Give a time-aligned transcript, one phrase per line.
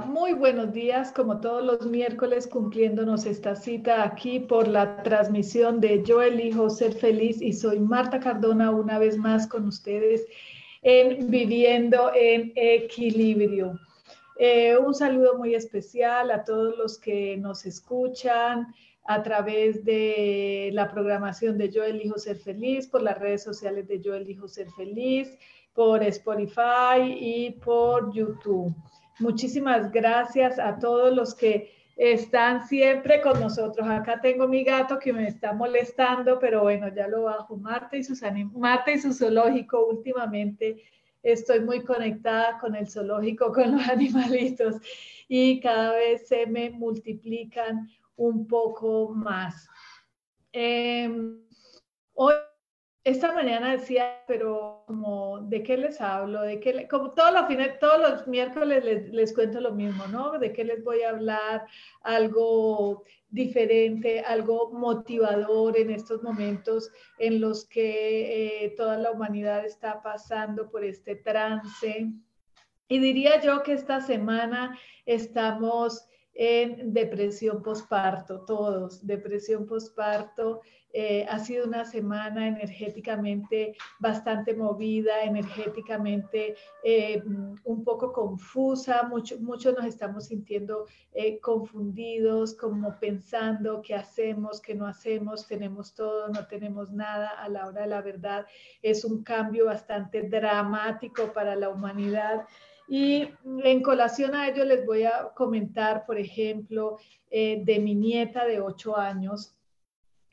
[0.00, 6.02] Muy buenos días, como todos los miércoles cumpliéndonos esta cita aquí por la transmisión de
[6.02, 10.26] Yo elijo ser feliz y soy Marta Cardona una vez más con ustedes
[10.82, 13.78] en Viviendo en Equilibrio.
[14.38, 20.90] Eh, un saludo muy especial a todos los que nos escuchan a través de la
[20.90, 25.38] programación de Yo elijo ser feliz, por las redes sociales de Yo elijo ser feliz,
[25.72, 28.74] por Spotify y por YouTube.
[29.18, 33.86] Muchísimas gracias a todos los que están siempre con nosotros.
[33.88, 37.56] Acá tengo mi gato que me está molestando, pero bueno, ya lo bajo.
[37.56, 38.02] Marta y,
[38.56, 40.82] Marta y su zoológico últimamente
[41.22, 44.76] estoy muy conectada con el zoológico, con los animalitos
[45.28, 49.68] y cada vez se me multiplican un poco más.
[50.52, 51.40] Em,
[52.14, 52.34] hoy
[53.04, 56.40] esta mañana decía, pero como, ¿de qué les hablo?
[56.40, 60.38] ¿De qué como todos los, fines, todos los miércoles les, les, cuento lo mismo, ¿no?
[60.38, 61.66] ¿De qué les voy a hablar?
[62.00, 70.00] Algo diferente, algo motivador en estos momentos en los que eh, toda la humanidad está
[70.00, 72.10] pasando por este trance.
[72.88, 80.60] Y diría yo que esta semana estamos en depresión posparto, todos, depresión posparto
[80.96, 87.20] eh, ha sido una semana energéticamente bastante movida, energéticamente eh,
[87.64, 89.02] un poco confusa.
[89.02, 95.94] Mucho, muchos nos estamos sintiendo eh, confundidos, como pensando qué hacemos, qué no hacemos, tenemos
[95.94, 97.30] todo, no tenemos nada.
[97.42, 98.46] A la hora de la verdad
[98.80, 102.46] es un cambio bastante dramático para la humanidad.
[102.88, 103.28] Y
[103.62, 106.98] en colación a ello les voy a comentar, por ejemplo,
[107.30, 109.56] de mi nieta de 8 años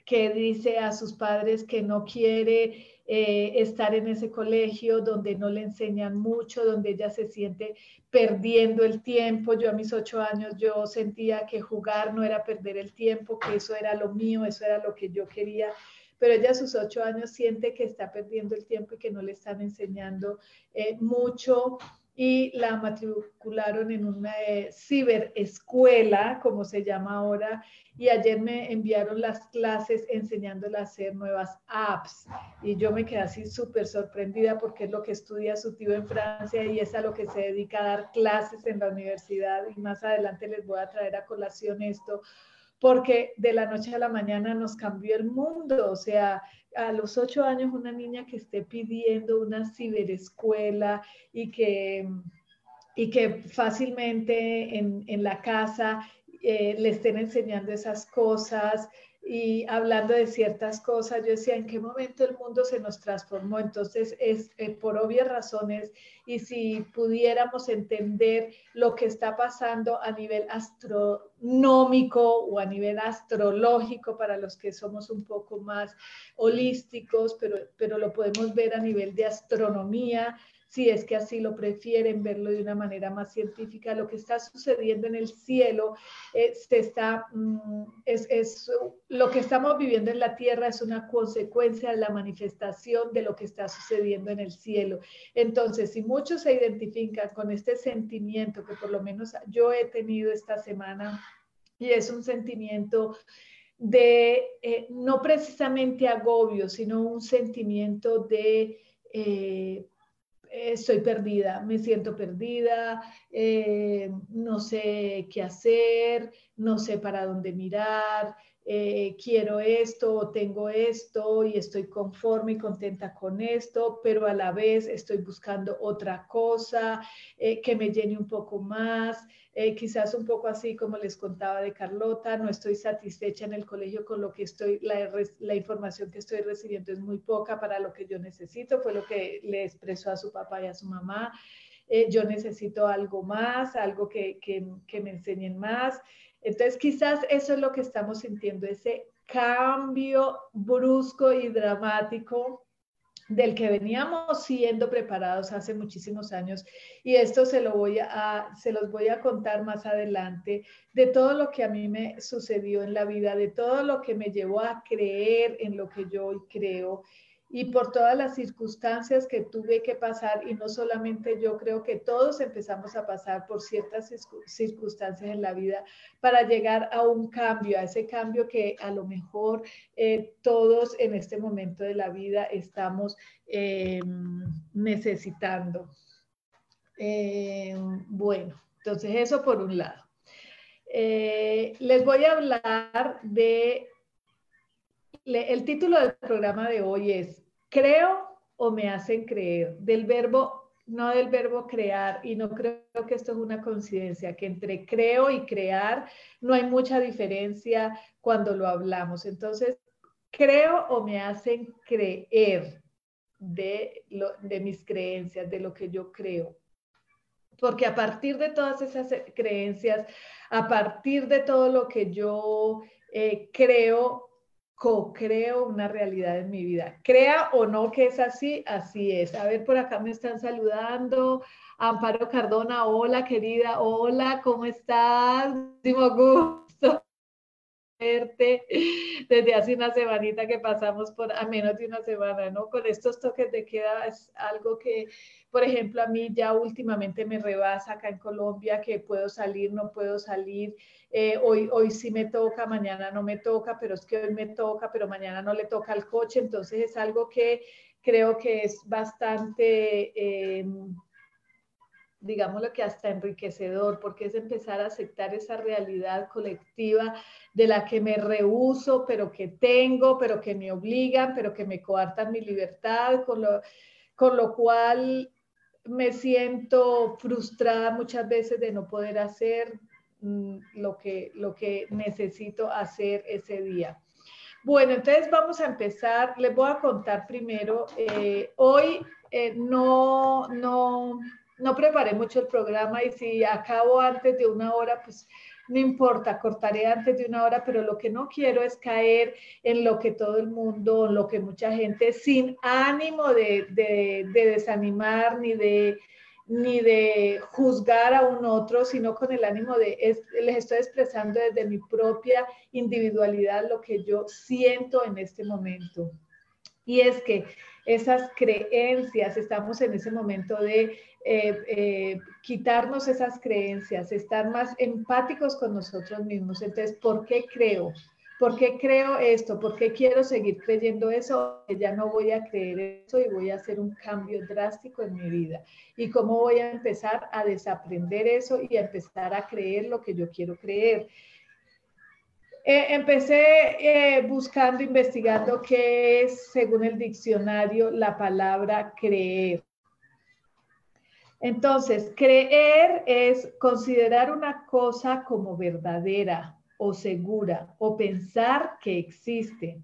[0.06, 5.50] que dice a sus padres que no quiere eh, estar en ese colegio donde no
[5.50, 7.76] le enseñan mucho, donde ella se siente
[8.10, 9.54] perdiendo el tiempo.
[9.54, 13.56] Yo a mis ocho años yo sentía que jugar no era perder el tiempo, que
[13.56, 15.72] eso era lo mío, eso era lo que yo quería.
[16.20, 19.22] Pero ella a sus ocho años siente que está perdiendo el tiempo y que no
[19.22, 20.40] le están enseñando
[20.74, 21.80] eh, mucho
[22.24, 27.66] y la matricularon en una eh, ciberescuela, como se llama ahora,
[27.98, 32.28] y ayer me enviaron las clases enseñándola a hacer nuevas apps.
[32.62, 36.06] Y yo me quedé así súper sorprendida porque es lo que estudia su tío en
[36.06, 39.64] Francia y es a lo que se dedica a dar clases en la universidad.
[39.76, 42.22] Y más adelante les voy a traer a colación esto,
[42.81, 45.92] porque de la noche a la mañana nos cambió el mundo.
[45.92, 46.42] O sea,
[46.75, 52.09] a los ocho años una niña que esté pidiendo una ciberescuela y que,
[52.96, 56.09] y que fácilmente en, en la casa
[56.41, 58.90] eh, le estén enseñando esas cosas
[59.24, 63.59] y hablando de ciertas cosas, yo decía, ¿en qué momento el mundo se nos transformó?
[63.59, 65.92] Entonces, es eh, por obvias razones,
[66.26, 74.18] y si pudiéramos entender lo que está pasando a nivel astronómico o a nivel astrológico,
[74.18, 75.96] para los que somos un poco más
[76.36, 80.38] holísticos, pero, pero lo podemos ver a nivel de astronomía,
[80.72, 84.40] si es que así lo prefieren verlo de una manera más científica, lo que está
[84.40, 85.96] sucediendo en el cielo
[86.34, 88.72] eh, está, mm, es, es,
[89.09, 93.35] lo que estamos viviendo en la tierra es una consecuencia de la manifestación de lo
[93.35, 95.00] que está sucediendo en el cielo.
[95.35, 100.32] Entonces, si muchos se identifican con este sentimiento que por lo menos yo he tenido
[100.32, 101.22] esta semana,
[101.79, 103.18] y es un sentimiento
[103.78, 108.79] de eh, no precisamente agobio, sino un sentimiento de
[109.14, 109.85] eh,
[110.52, 113.02] estoy perdida, me siento perdida,
[113.32, 121.43] eh, no sé qué hacer, no sé para dónde mirar, eh, quiero esto tengo esto
[121.43, 127.02] y estoy conforme y contenta con esto, pero a la vez estoy buscando otra cosa
[127.37, 129.25] eh, que me llene un poco más.
[129.53, 133.66] Eh, quizás un poco así como les contaba de Carlota, no estoy satisfecha en el
[133.66, 137.78] colegio con lo que estoy, la, la, información que estoy recibiendo es muy poca para
[137.79, 140.85] lo que yo necesito, fue lo que le expresó a su papá y a su
[140.85, 141.34] mamá.
[142.09, 145.99] Yo necesito algo más, algo que, que, que me enseñen más.
[146.41, 152.66] Entonces, quizás eso es lo que estamos sintiendo, ese cambio brusco y dramático
[153.32, 156.66] del que veníamos siendo preparados hace muchísimos años
[157.02, 161.34] y esto se lo voy a se los voy a contar más adelante de todo
[161.34, 164.59] lo que a mí me sucedió en la vida, de todo lo que me llevó
[164.59, 167.03] a creer en lo que yo hoy creo
[167.53, 171.98] y por todas las circunstancias que tuve que pasar, y no solamente yo, creo que
[171.98, 174.09] todos empezamos a pasar por ciertas
[174.46, 175.84] circunstancias en la vida
[176.22, 179.64] para llegar a un cambio, a ese cambio que a lo mejor
[179.98, 183.18] eh, todos en este momento de la vida estamos
[183.48, 185.90] em, necesitando.
[186.97, 190.02] Em, bueno, entonces eso por un lado.
[190.94, 193.91] Eh, les voy a hablar de
[195.26, 198.28] el título del programa de hoy es creo
[198.58, 203.32] o me hacen creer, del verbo, no del verbo crear, y no creo que esto
[203.32, 206.08] es una coincidencia, que entre creo y crear
[206.41, 209.26] no hay mucha diferencia cuando lo hablamos.
[209.26, 209.79] Entonces,
[210.29, 212.84] creo o me hacen creer
[213.40, 214.06] de,
[214.41, 216.58] de mis creencias, de lo que yo creo.
[217.59, 220.06] Porque a partir de todas esas creencias,
[220.50, 224.31] a partir de todo lo que yo eh, creo,
[224.82, 226.98] co-creo una realidad en mi vida.
[227.04, 229.36] Crea o no que es así, así es.
[229.36, 231.44] A ver, por acá me están saludando.
[231.78, 235.54] Amparo Cardona, hola querida, hola, ¿cómo estás?
[235.84, 236.60] Gusto
[238.02, 238.66] verte
[239.30, 242.68] desde hace una semanita que pasamos por, a menos de una semana, ¿no?
[242.70, 245.08] Con estos toques de queda es algo que,
[245.52, 249.92] por ejemplo, a mí ya últimamente me rebasa acá en Colombia, que puedo salir, no
[249.92, 250.76] puedo salir.
[251.12, 254.47] Eh, hoy, hoy sí me toca, mañana no me toca, pero es que hoy me
[254.47, 256.39] toca, pero mañana no le toca al coche.
[256.39, 257.62] Entonces es algo que
[258.01, 260.65] creo que es bastante, eh,
[262.22, 267.15] digámoslo que hasta enriquecedor, porque es empezar a aceptar esa realidad colectiva
[267.53, 271.82] de la que me rehuso, pero que tengo, pero que me obligan, pero que me
[271.82, 273.62] coartan mi libertad, con lo,
[274.15, 275.29] con lo cual
[275.84, 279.79] me siento frustrada muchas veces de no poder hacer
[280.22, 284.00] Mm, lo que, lo que necesito hacer ese día.
[284.63, 286.36] Bueno, entonces vamos a empezar.
[286.38, 287.88] Les voy a contar primero.
[287.98, 291.20] Eh, hoy eh, no, no,
[291.62, 295.27] no preparé mucho el programa y si acabo antes de una hora, pues
[295.69, 299.84] no importa, cortaré antes de una hora, pero lo que no quiero es caer en
[299.84, 305.39] lo que todo el mundo, en lo que mucha gente, sin ánimo de, de desanimar
[305.39, 305.98] ni de
[306.51, 311.65] ni de juzgar a un otro, sino con el ánimo de, les estoy expresando desde
[311.65, 316.12] mi propia individualidad lo que yo siento en este momento.
[316.84, 317.46] Y es que
[317.86, 325.56] esas creencias, estamos en ese momento de eh, eh, quitarnos esas creencias, estar más empáticos
[325.56, 326.62] con nosotros mismos.
[326.62, 327.94] Entonces, ¿por qué creo?
[328.39, 329.60] ¿Por qué creo esto?
[329.60, 331.63] ¿Por qué quiero seguir creyendo eso?
[331.78, 335.30] Ya no voy a creer eso y voy a hacer un cambio drástico en mi
[335.30, 335.63] vida.
[335.96, 340.16] ¿Y cómo voy a empezar a desaprender eso y a empezar a creer lo que
[340.16, 341.08] yo quiero creer?
[342.63, 349.63] Eh, empecé eh, buscando, investigando qué es, según el diccionario, la palabra creer.
[351.39, 359.80] Entonces, creer es considerar una cosa como verdadera, o segura o pensar que existe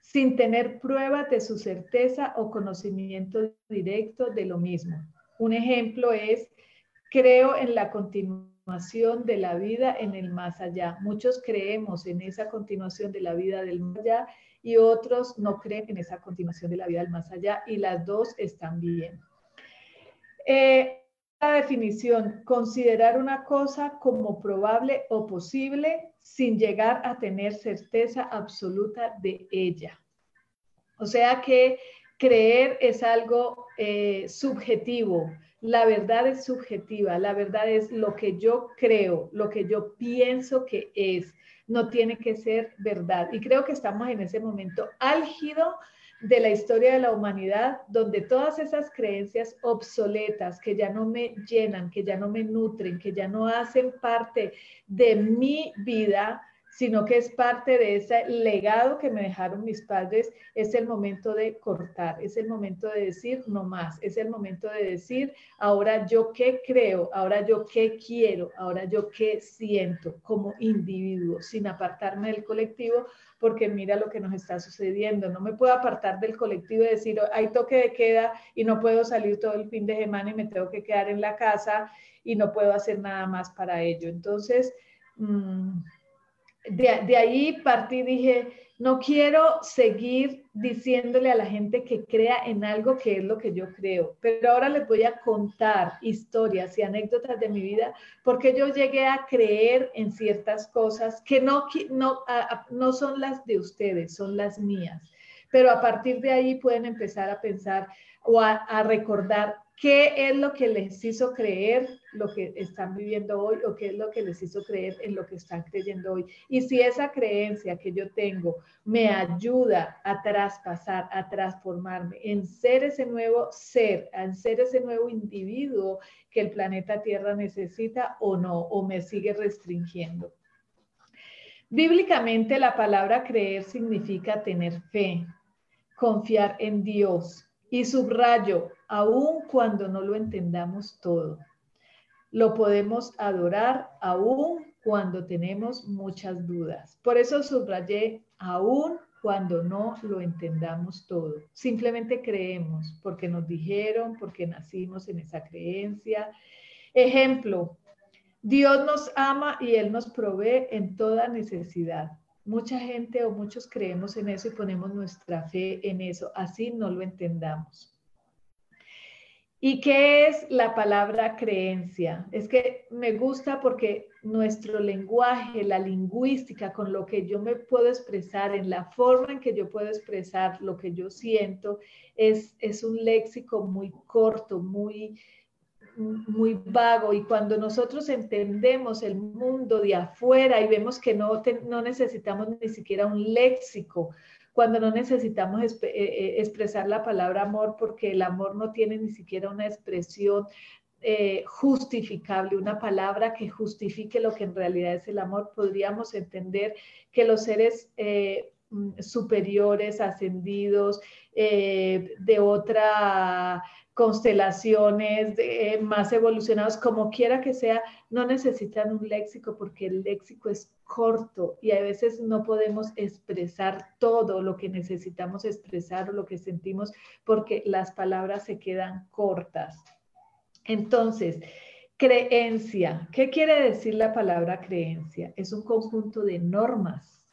[0.00, 4.96] sin tener pruebas de su certeza o conocimiento directo de lo mismo.
[5.38, 6.50] Un ejemplo es,
[7.12, 7.92] creo en la
[9.24, 10.96] de la vida en el más allá.
[11.00, 14.28] Muchos creemos en esa continuación de la vida del más allá
[14.62, 18.06] y otros no creen en esa continuación de la vida del más allá y las
[18.06, 19.20] dos están bien.
[20.46, 20.98] Eh,
[21.40, 29.14] la definición, considerar una cosa como probable o posible sin llegar a tener certeza absoluta
[29.22, 29.98] de ella.
[30.98, 31.78] O sea que
[32.18, 35.30] creer es algo eh, subjetivo,
[35.60, 40.64] la verdad es subjetiva, la verdad es lo que yo creo, lo que yo pienso
[40.64, 41.34] que es,
[41.66, 43.28] no tiene que ser verdad.
[43.32, 45.76] Y creo que estamos en ese momento álgido
[46.20, 51.34] de la historia de la humanidad, donde todas esas creencias obsoletas que ya no me
[51.48, 54.52] llenan, que ya no me nutren, que ya no hacen parte
[54.86, 60.32] de mi vida, sino que es parte de ese legado que me dejaron mis padres,
[60.54, 64.68] es el momento de cortar, es el momento de decir no más, es el momento
[64.68, 70.54] de decir ahora yo qué creo, ahora yo qué quiero, ahora yo qué siento como
[70.60, 73.06] individuo, sin apartarme del colectivo,
[73.38, 75.30] porque mira lo que nos está sucediendo.
[75.30, 79.04] No me puedo apartar del colectivo y decir, hay toque de queda y no puedo
[79.04, 81.90] salir todo el fin de semana y me tengo que quedar en la casa
[82.22, 84.08] y no puedo hacer nada más para ello.
[84.08, 84.72] Entonces,
[85.16, 85.78] mm,
[86.68, 92.96] de, ahí partí dije, no quiero seguir diciéndole a la gente que crea en algo
[92.96, 97.38] que es lo que yo creo, pero ahora les voy a contar historias y anécdotas
[97.38, 102.20] de mi vida porque yo llegué a creer en ciertas cosas que no, no,
[102.70, 105.02] no son las de ustedes, son las mías.
[105.50, 107.88] Pero a partir de ahí pueden empezar a pensar
[108.22, 113.56] o a recordar ¿Qué es lo que les hizo creer lo que están viviendo hoy
[113.66, 116.26] o qué es lo que les hizo creer en lo que están creyendo hoy?
[116.50, 122.84] Y si esa creencia que yo tengo me ayuda a traspasar, a transformarme en ser
[122.84, 128.58] ese nuevo ser, en ser ese nuevo individuo que el planeta Tierra necesita o no,
[128.58, 130.34] o me sigue restringiendo.
[131.70, 135.24] Bíblicamente la palabra creer significa tener fe,
[135.96, 141.38] confiar en Dios y subrayo aun cuando no lo entendamos todo.
[142.32, 146.98] Lo podemos adorar aún cuando tenemos muchas dudas.
[147.02, 151.36] Por eso subrayé aún cuando no lo entendamos todo.
[151.52, 156.32] Simplemente creemos porque nos dijeron, porque nacimos en esa creencia.
[156.92, 157.78] Ejemplo,
[158.42, 162.10] Dios nos ama y Él nos provee en toda necesidad.
[162.44, 166.90] Mucha gente o muchos creemos en eso y ponemos nuestra fe en eso, así no
[166.90, 167.99] lo entendamos.
[169.62, 172.26] ¿Y qué es la palabra creencia?
[172.32, 177.86] Es que me gusta porque nuestro lenguaje, la lingüística, con lo que yo me puedo
[177.88, 181.78] expresar, en la forma en que yo puedo expresar lo que yo siento,
[182.16, 185.20] es, es un léxico muy corto, muy,
[185.96, 187.12] muy vago.
[187.12, 192.68] Y cuando nosotros entendemos el mundo de afuera y vemos que no, no necesitamos ni
[192.70, 194.14] siquiera un léxico
[194.52, 199.10] cuando no necesitamos eh, eh, expresar la palabra amor porque el amor no tiene ni
[199.10, 200.46] siquiera una expresión
[201.00, 206.74] eh, justificable, una palabra que justifique lo que en realidad es el amor, podríamos entender
[207.10, 207.90] que los seres
[208.70, 211.00] mm, superiores, ascendidos,
[211.32, 213.62] de otra
[214.00, 215.36] constelaciones
[215.82, 221.58] más evolucionados, como quiera que sea, no necesitan un léxico porque el léxico es corto
[221.60, 226.94] y a veces no podemos expresar todo lo que necesitamos expresar o lo que sentimos
[227.24, 229.84] porque las palabras se quedan cortas.
[230.64, 231.38] Entonces,
[231.98, 233.06] creencia.
[233.12, 235.34] ¿Qué quiere decir la palabra creencia?
[235.36, 237.28] Es un conjunto de normas,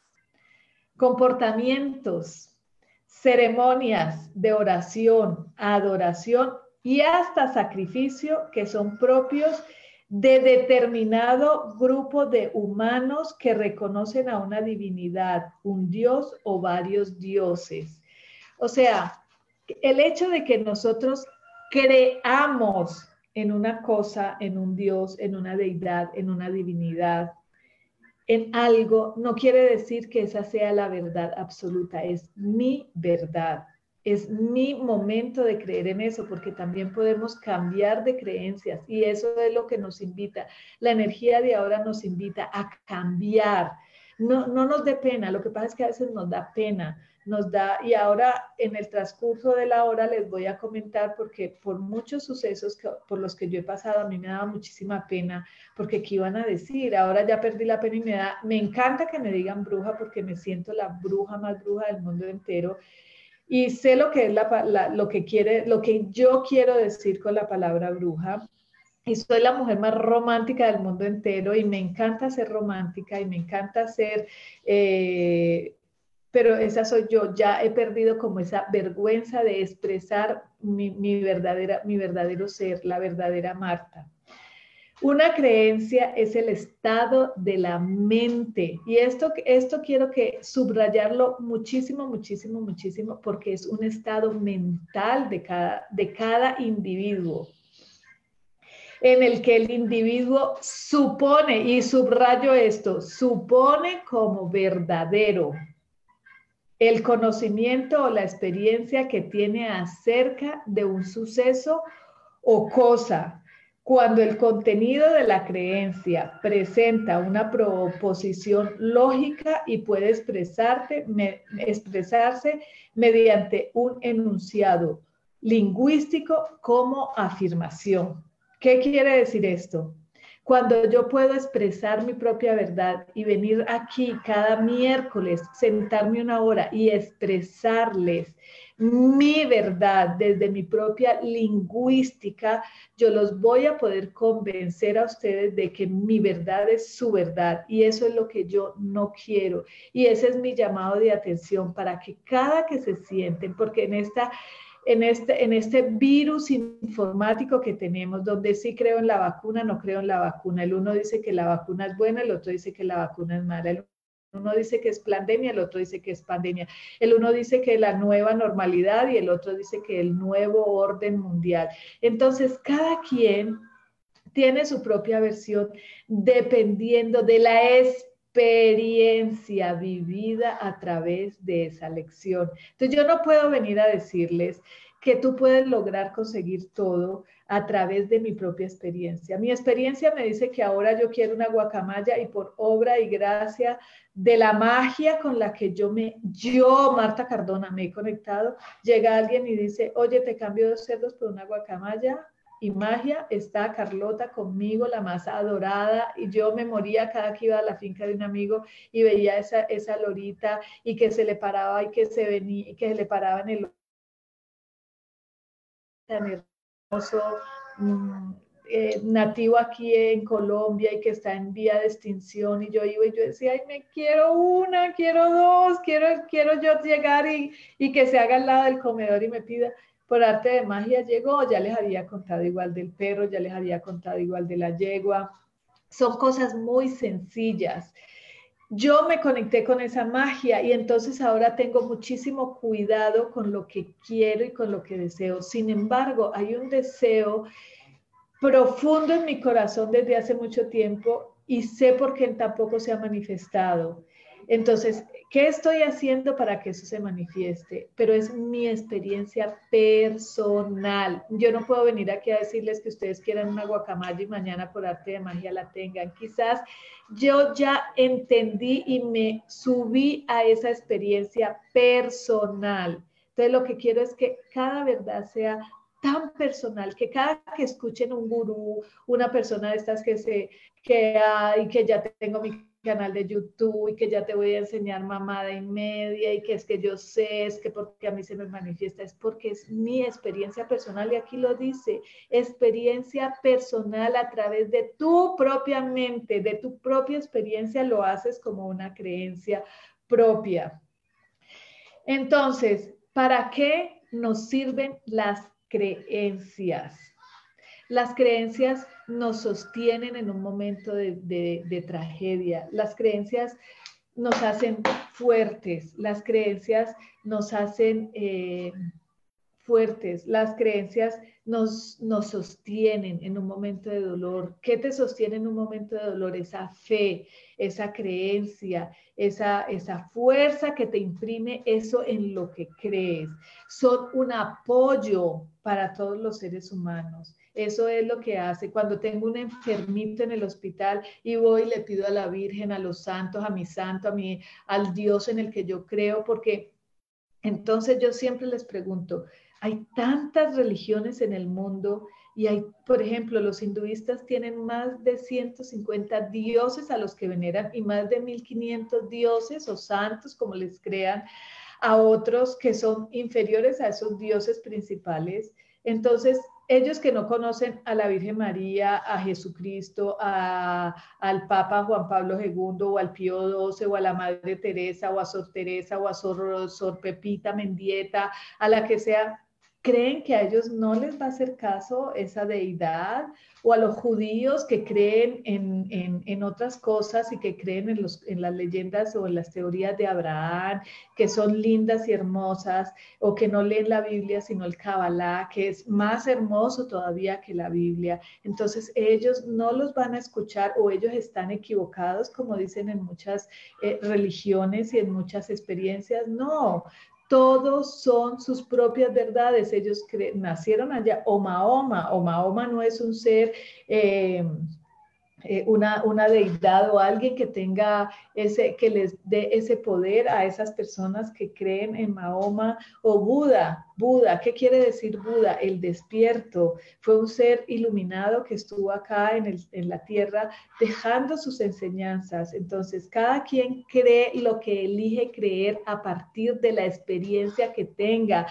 [0.98, 2.57] comportamientos,
[3.08, 9.64] ceremonias de oración, adoración y hasta sacrificio que son propios
[10.08, 18.00] de determinado grupo de humanos que reconocen a una divinidad, un dios o varios dioses.
[18.58, 19.20] O sea,
[19.82, 21.26] el hecho de que nosotros
[21.70, 27.32] creamos en una cosa, en un dios, en una deidad, en una divinidad,
[28.28, 33.64] en algo, no quiere decir que esa sea la verdad absoluta, es mi verdad.
[34.04, 39.38] Es mi momento de creer en eso, porque también podemos cambiar de creencias y eso
[39.40, 40.46] es lo que nos invita.
[40.78, 43.72] La energía de ahora nos invita a cambiar.
[44.18, 46.98] No, no nos dé pena, lo que pasa es que a veces nos da pena
[47.28, 51.58] nos da, y ahora en el transcurso de la hora les voy a comentar porque
[51.62, 55.46] por muchos sucesos por los que yo he pasado, a mí me daba muchísima pena,
[55.76, 59.06] porque qué iban a decir, ahora ya perdí la pena y me da, me encanta
[59.06, 62.78] que me digan bruja porque me siento la bruja más bruja del mundo entero
[63.46, 67.34] y sé lo que es la, lo que quiere, lo que yo quiero decir con
[67.34, 68.48] la palabra bruja.
[69.08, 73.26] Y soy la mujer más romántica del mundo entero y me encanta ser romántica y
[73.26, 74.28] me encanta ser
[74.64, 75.74] eh,
[76.30, 81.96] pero esa soy yo, ya he perdido como esa vergüenza de expresar mi, verdadera, mi
[81.96, 84.06] verdadero ser, la verdadera Marta.
[85.00, 88.80] Una creencia es el estado de la mente.
[88.84, 95.42] Y esto, esto quiero que subrayarlo muchísimo, muchísimo, muchísimo, porque es un estado mental de
[95.42, 97.48] cada, de cada individuo
[99.00, 105.52] en el que el individuo supone, y subrayo esto, supone como verdadero
[106.78, 111.82] el conocimiento o la experiencia que tiene acerca de un suceso
[112.42, 113.42] o cosa
[113.82, 121.06] Cuando el contenido de la creencia presenta una proposición lógica y puede expresarse
[122.94, 125.00] mediante un enunciado
[125.40, 128.27] lingüístico como afirmación.
[128.60, 129.94] ¿Qué quiere decir esto?
[130.42, 136.68] Cuando yo puedo expresar mi propia verdad y venir aquí cada miércoles, sentarme una hora
[136.72, 138.34] y expresarles
[138.78, 142.64] mi verdad desde mi propia lingüística,
[142.96, 147.64] yo los voy a poder convencer a ustedes de que mi verdad es su verdad
[147.68, 149.66] y eso es lo que yo no quiero.
[149.92, 153.94] Y ese es mi llamado de atención para que cada que se sienten, porque en
[153.94, 154.32] esta...
[154.90, 159.78] En este, en este virus informático que tenemos, donde sí creo en la vacuna, no
[159.78, 160.64] creo en la vacuna.
[160.64, 163.44] El uno dice que la vacuna es buena, el otro dice que la vacuna es
[163.44, 163.84] mala.
[164.32, 166.68] Uno dice que es pandemia, el otro dice que es pandemia.
[167.00, 171.18] El uno dice que la nueva normalidad y el otro dice que el nuevo orden
[171.18, 171.68] mundial.
[172.00, 173.58] Entonces, cada quien
[174.32, 175.68] tiene su propia versión
[176.06, 178.08] dependiendo de la experiencia
[179.74, 182.50] vivida a través de esa lección.
[182.72, 184.60] Entonces, yo no puedo venir a decirles
[185.00, 189.38] que tú puedes lograr conseguir todo a través de mi propia experiencia.
[189.38, 193.78] Mi experiencia me dice que ahora yo quiero una guacamaya y por obra y gracia
[194.12, 199.16] de la magia con la que yo me, yo, Marta Cardona, me he conectado, llega
[199.16, 202.26] alguien y dice, oye, te cambio dos cerdos por una guacamaya
[202.60, 207.58] y magia, está Carlota conmigo, la más adorada, y yo me moría cada que iba
[207.58, 211.36] a la finca de un amigo y veía esa, esa lorita y que se le
[211.36, 213.72] paraba y que se venía, y que se le paraba en el
[217.78, 218.32] Mm,
[218.70, 223.06] eh, nativo aquí en Colombia y que está en vía de extinción y yo iba
[223.06, 227.92] y yo decía, ay, me quiero una, quiero dos, quiero, quiero yo llegar y, y
[227.92, 229.72] que se haga al lado del comedor y me pida,
[230.08, 233.80] por arte de magia llegó, ya les había contado igual del perro, ya les había
[233.80, 235.30] contado igual de la yegua,
[235.88, 237.92] son cosas muy sencillas
[238.70, 243.94] yo me conecté con esa magia y entonces ahora tengo muchísimo cuidado con lo que
[244.06, 245.40] quiero y con lo que deseo.
[245.40, 247.44] Sin embargo, hay un deseo
[248.40, 252.98] profundo en mi corazón desde hace mucho tiempo y sé por qué tampoco se ha
[252.98, 254.04] manifestado.
[254.50, 257.90] Entonces, ¿qué estoy haciendo para que eso se manifieste?
[257.96, 261.22] Pero es mi experiencia personal.
[261.28, 264.86] Yo no puedo venir aquí a decirles que ustedes quieran una guacamaya y mañana por
[264.86, 266.14] arte de magia la tengan.
[266.14, 266.62] Quizás
[267.10, 273.04] yo ya entendí y me subí a esa experiencia personal.
[273.30, 275.60] Entonces, lo que quiero es que cada verdad sea
[276.00, 280.48] tan personal que cada que escuchen un gurú, una persona de estas que se
[280.82, 284.60] que hay que ya tengo mi canal de YouTube y que ya te voy a
[284.60, 288.22] enseñar mamada y media y que es que yo sé, es que porque a mí
[288.22, 294.16] se me manifiesta, es porque es mi experiencia personal y aquí lo dice, experiencia personal
[294.16, 299.62] a través de tu propia mente, de tu propia experiencia lo haces como una creencia
[300.06, 300.80] propia.
[302.06, 307.07] Entonces, ¿para qué nos sirven las creencias?
[307.88, 312.68] Las creencias nos sostienen en un momento de, tragedia.
[312.70, 313.56] Las creencias
[314.14, 318.72] nos hacen fuertes, las creencias nos hacen eh,
[319.60, 324.58] fuertes, las creencias nos, nos sostienen en un momento de dolor.
[324.60, 326.36] ¿Qué te sostiene en un momento de dolor?
[326.36, 333.30] Esa fe, esa creencia, esa, esa fuerza que te imprime eso en lo que crees.
[333.68, 337.37] Son un apoyo para todos los seres humanos.
[337.58, 338.70] Eso es lo que hace.
[338.70, 342.78] Cuando tengo un enfermito en el hospital y voy le pido a la Virgen, a
[342.78, 346.70] los santos, a mi santo, a mi, al Dios en el que yo creo, porque
[347.42, 349.24] entonces yo siempre les pregunto,
[349.60, 355.18] hay tantas religiones en el mundo y hay, por ejemplo, los hinduistas tienen más de
[355.18, 360.80] 150 dioses a los que veneran y más de 1500 dioses o santos, como les
[360.80, 361.24] crean,
[361.80, 365.52] a otros que son inferiores a esos dioses principales.
[365.82, 372.38] Entonces, ellos que no conocen a la Virgen María, a Jesucristo, al Papa Juan Pablo
[372.38, 376.06] II o al Pío XII o a la Madre Teresa o a Sor Teresa o
[376.06, 379.42] a Sor, Sor Pepita Mendieta, a la que sea,
[379.88, 383.24] creen que a ellos no les va a hacer caso esa deidad
[383.62, 388.42] o a los judíos que creen en, otras cosas y que creen en, los, en
[388.42, 390.82] las leyendas o en las teorías de Abraham,
[391.16, 395.68] que son lindas y hermosas, o que no leen la Biblia sino el Kabbalah, que
[395.68, 398.20] es más hermoso todavía que la Biblia.
[398.44, 403.48] Entonces ellos no los van a escuchar o ellos están equivocados, como dicen en muchas
[403.82, 406.28] eh, religiones y en muchas experiencias.
[406.28, 406.84] No,
[407.28, 409.72] todos son sus propias verdades.
[409.72, 413.52] Ellos nacieron allá, o Mahoma, o Mahoma no es un ser...
[413.86, 414.44] Eh,
[415.44, 420.44] eh, una, una, deidad o alguien que tenga ese, que les dé ese poder a
[420.44, 423.86] esas personas que creen en Mahoma o Buda.
[423.96, 425.52] Buda, ¿qué quiere decir Buda?
[425.54, 426.74] El despierto.
[427.00, 432.52] Fue un ser iluminado que estuvo acá en, el, en la tierra dejando sus enseñanzas.
[432.52, 438.46] Entonces, cada quien cree lo que elige creer a partir de la experiencia que tenga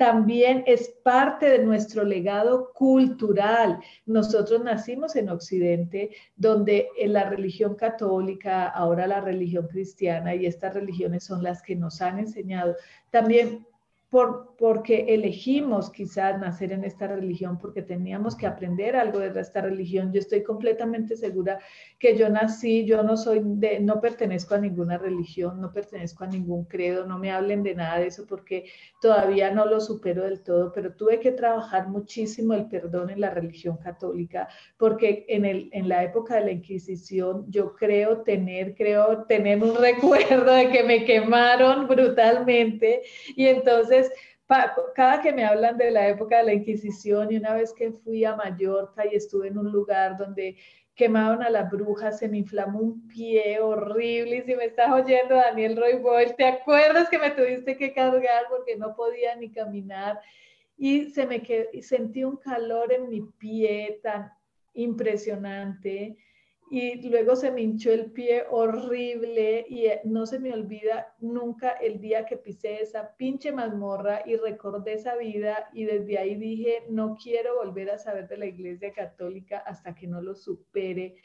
[0.00, 3.80] también es parte de nuestro legado cultural.
[4.06, 10.72] Nosotros nacimos en Occidente, donde en la religión católica, ahora la religión cristiana, y estas
[10.72, 12.76] religiones son las que nos han enseñado
[13.10, 13.66] también
[14.10, 19.60] por, porque elegimos quizás nacer en esta religión, porque teníamos que aprender algo de esta
[19.60, 20.12] religión.
[20.12, 21.60] Yo estoy completamente segura
[21.96, 26.26] que yo nací, yo no soy de, no pertenezco a ninguna religión, no pertenezco a
[26.26, 28.64] ningún credo, no me hablen de nada de eso porque
[29.00, 33.30] todavía no lo supero del todo, pero tuve que trabajar muchísimo el perdón en la
[33.30, 39.22] religión católica, porque en, el, en la época de la Inquisición yo creo tener, creo
[39.24, 43.02] tener un recuerdo de que me quemaron brutalmente
[43.36, 43.99] y entonces
[44.94, 48.24] cada que me hablan de la época de la Inquisición y una vez que fui
[48.24, 50.56] a Mallorca y estuve en un lugar donde
[50.94, 54.38] quemaban a la bruja, se me inflamó un pie horrible.
[54.38, 58.44] Y si me estás oyendo, Daniel Roy Boyle, ¿te acuerdas que me tuviste que cargar
[58.50, 60.20] porque no podía ni caminar?
[60.76, 64.30] Y se me y sentí un calor en mi pie tan
[64.74, 66.16] impresionante
[66.72, 71.70] y luego se me hinchó el pie horrible y eh, no se me olvida nunca
[71.70, 76.84] el día que pisé esa pinche mazmorra y recordé esa vida y desde ahí dije,
[76.88, 81.16] no quiero volver a saber de la iglesia católica hasta que no lo supere.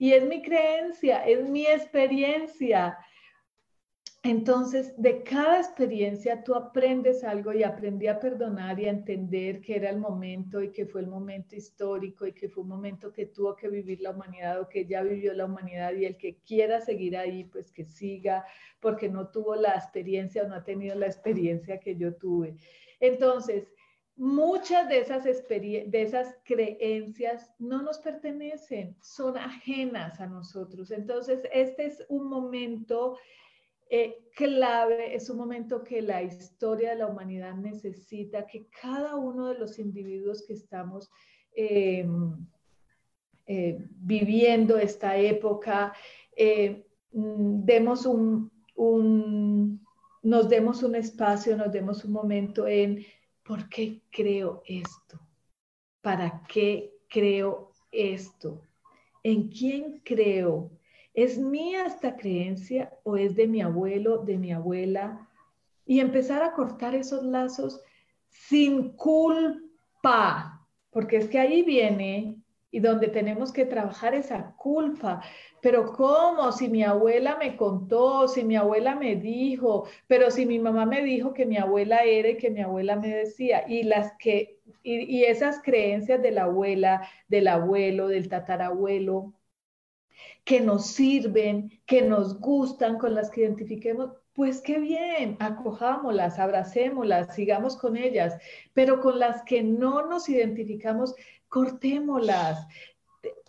[0.00, 2.98] Y es mi creencia, es mi experiencia.
[4.24, 9.76] Entonces, de cada experiencia tú aprendes algo y aprendí a perdonar y a entender que
[9.76, 13.26] era el momento y que fue el momento histórico y que fue un momento que
[13.26, 16.80] tuvo que vivir la humanidad o que ya vivió la humanidad y el que quiera
[16.80, 18.44] seguir ahí, pues que siga,
[18.80, 22.56] porque no tuvo la experiencia o no ha tenido la experiencia que yo tuve.
[22.98, 23.72] Entonces,
[24.16, 30.90] muchas de esas, de esas creencias no nos pertenecen, son ajenas a nosotros.
[30.90, 33.16] Entonces, este es un momento
[33.90, 39.48] eh, clave, es un momento que la historia de la humanidad necesita, que cada uno
[39.48, 41.10] de los individuos que estamos
[41.52, 42.36] em,
[43.46, 45.94] eh, viviendo esta época,
[46.36, 48.50] eh, mm, demos un,
[50.22, 53.04] nos demos un espacio, nos demos un momento en
[53.42, 55.18] por qué creo esto,
[56.02, 58.60] para qué creo esto,
[59.22, 60.70] en quién creo,
[61.18, 65.28] ¿Es mía esta creencia o es de mi abuelo, de mi abuela?
[65.84, 67.82] Y empezar a cortar esos lazos
[68.28, 72.36] sin culpa, porque es que ahí viene
[72.70, 75.20] y donde tenemos que trabajar esa culpa.
[75.60, 76.52] Pero ¿cómo?
[76.52, 81.02] Si mi abuela me contó, si mi abuela me dijo, pero si mi mamá me
[81.02, 85.24] dijo que mi abuela era y que mi abuela me decía, y las que, y,
[85.24, 89.32] esas creencias de la abuela, del abuelo, del tatarabuelo,
[90.44, 97.34] que nos sirven, que nos gustan, con las que identifiquemos, pues qué bien, acojámoslas, abracémoslas,
[97.34, 98.38] sigamos con ellas,
[98.72, 101.14] pero con las que no nos identificamos,
[101.48, 102.66] cortémoslas,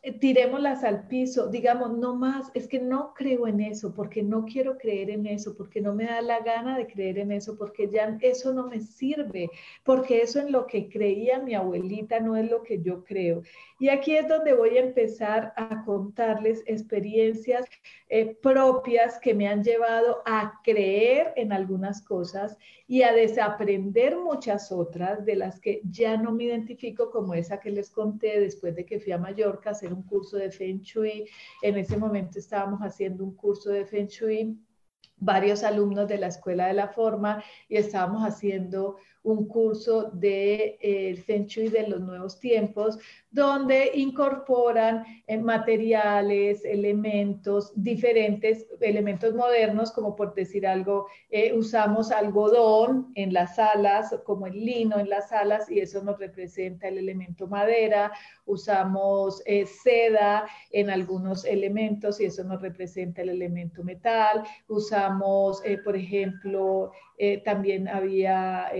[0.01, 4.45] eh, tirémoslas al piso, digamos, no más, es que no creo en eso, porque no
[4.45, 7.89] quiero creer en eso, porque no me da la gana de creer en eso, porque
[7.89, 9.49] ya eso no me sirve,
[9.83, 13.43] porque eso en lo que creía mi abuelita no es lo que yo creo.
[13.79, 17.65] Y aquí es donde voy a empezar a contarles experiencias
[18.09, 24.71] eh, propias que me han llevado a creer en algunas cosas y a desaprender muchas
[24.71, 28.85] otras de las que ya no me identifico como esa que les conté después de
[28.85, 31.25] que fui a Mallorca a hacer un curso de Feng Shui.
[31.61, 34.57] En ese momento estábamos haciendo un curso de Feng Shui
[35.19, 41.15] varios alumnos de la Escuela de la Forma y estábamos haciendo un curso de eh,
[41.15, 42.97] Feng Shui de los nuevos tiempos,
[43.31, 53.11] donde incorporan eh, materiales, elementos, diferentes elementos modernos, como por decir algo, eh, usamos algodón
[53.15, 57.47] en las alas, como el lino en las alas, y eso nos representa el elemento
[57.47, 58.11] madera,
[58.45, 59.43] usamos
[59.83, 66.91] seda en algunos elementos, y eso nos representa el elemento metal, usamos, por ejemplo,
[67.43, 68.71] también había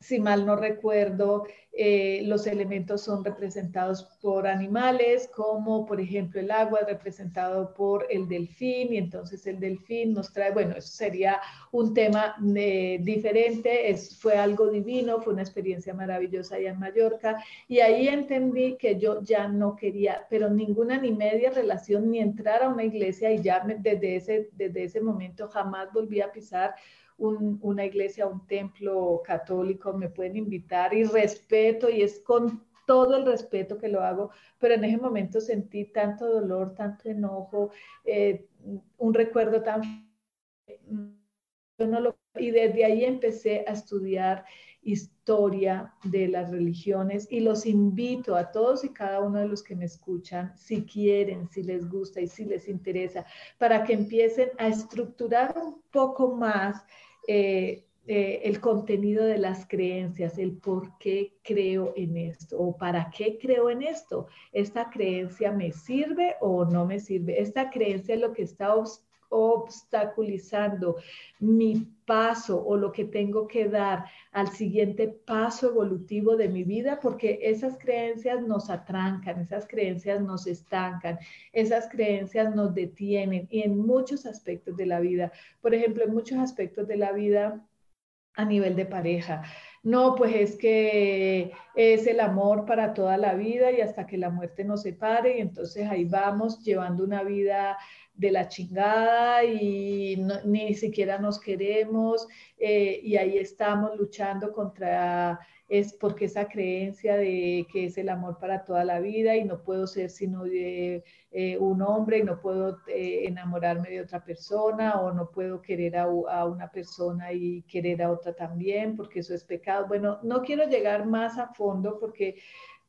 [0.00, 6.50] si mal no recuerdo, eh, los elementos son representados por animales, como por ejemplo el
[6.50, 11.40] agua es representado por el delfín, y entonces el delfín nos trae, bueno, eso sería
[11.70, 17.44] un tema eh, diferente, es, fue algo divino, fue una experiencia maravillosa allá en Mallorca,
[17.68, 22.62] y ahí entendí que yo ya no quería, pero ninguna ni media relación, ni entrar
[22.62, 26.74] a una iglesia, y ya desde, ese, desde ese momento jamás volví a pisar
[27.20, 33.26] una iglesia, un templo católico, me pueden invitar y respeto y es con todo el
[33.26, 37.70] respeto que lo hago, pero en ese momento sentí tanto dolor, tanto enojo,
[38.04, 38.48] eh,
[38.98, 40.10] un recuerdo tan...
[41.78, 44.44] Yo no lo, y desde ahí empecé a estudiar
[44.82, 49.76] historia de las religiones y los invito a todos y cada uno de los que
[49.76, 53.26] me escuchan, si quieren, si les gusta y si les interesa,
[53.58, 56.82] para que empiecen a estructurar un poco más
[57.32, 63.08] eh, eh, el contenido de las creencias, el por qué creo en esto o para
[63.16, 64.26] qué creo en esto.
[64.50, 67.40] ¿Esta creencia me sirve o no me sirve?
[67.40, 68.74] ¿Esta creencia es lo que está
[69.28, 70.96] obstaculizando
[71.38, 76.98] mi paso o lo que tengo que dar al siguiente paso evolutivo de mi vida,
[76.98, 81.20] porque esas creencias nos atrancan, esas creencias nos estancan,
[81.52, 86.38] esas creencias nos detienen y en muchos aspectos de la vida, por ejemplo, en muchos
[86.40, 87.64] aspectos de la vida
[88.34, 89.44] a nivel de pareja.
[89.84, 94.28] No, pues es que es el amor para toda la vida y hasta que la
[94.28, 97.78] muerte nos separe y entonces ahí vamos llevando una vida
[98.14, 105.40] de la chingada y ni siquiera nos queremos eh, y ahí estamos luchando contra
[105.70, 109.62] es porque esa creencia de que es el amor para toda la vida y no
[109.62, 115.00] puedo ser sino de eh, un hombre y no puedo eh, enamorarme de otra persona
[115.00, 119.32] o no puedo querer a, a, una persona y querer a otra también porque eso
[119.32, 119.86] es pecado.
[119.86, 122.36] Bueno, no quiero llegar más a fondo porque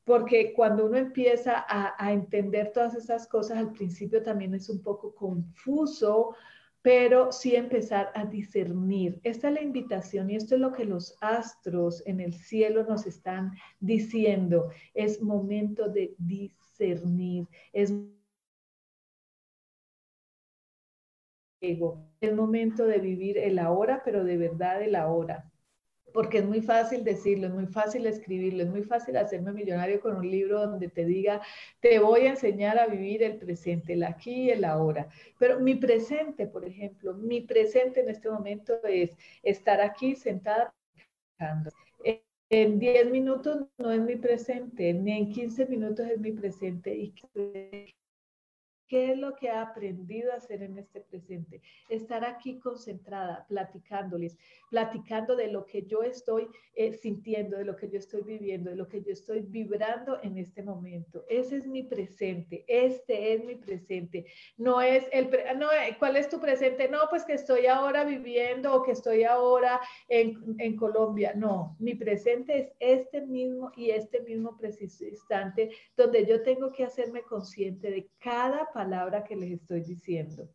[0.03, 5.13] porque cuando uno empieza a, entender todas esas cosas, al principio también es un poco
[5.13, 6.35] confuso,
[6.81, 9.19] pero sí empezar a discernir.
[9.23, 13.05] Esta es la invitación y esto es lo que los astros en el cielo nos
[13.05, 14.69] están diciendo.
[14.95, 17.93] Es momento de discernir, es
[21.61, 25.50] el momento de vivir el ahora, pero de verdad el ahora
[26.13, 30.15] porque es muy fácil decirlo, es muy fácil escribirlo, es muy fácil hacerme millonario con
[30.15, 31.41] un libro donde te diga,
[31.80, 35.10] te voy a enseñar a vivir el presente, el aquí y el ahora.
[35.39, 40.74] Pero mi presente, por ejemplo, mi presente en este momento es estar aquí sentada.
[42.50, 46.93] En 10 minutos no es mi presente, ni en 15 minutos es mi presente.
[46.93, 47.13] Y
[48.91, 51.62] ¿Qué es lo que ha aprendido a hacer en este presente?
[51.88, 54.38] Estar aquí concentrada, platicándoles,
[54.69, 58.75] platicando de lo que yo estoy eh, sintiendo, de lo que yo estoy viviendo, de
[58.75, 61.23] lo que yo estoy vibrando en este momento.
[61.30, 64.25] Ese es mi presente, este es mi presente.
[64.58, 66.89] No es el, no, eh, ¿cuál es tu presente?
[66.89, 71.32] No, pues que estoy ahora viviendo o que estoy ahora en, en Colombia.
[71.34, 76.84] No, mi presente es este mismo y este mismo preciso instante donde yo tengo que
[76.84, 80.49] hacerme consciente de cada palabra que les estoy diciendo.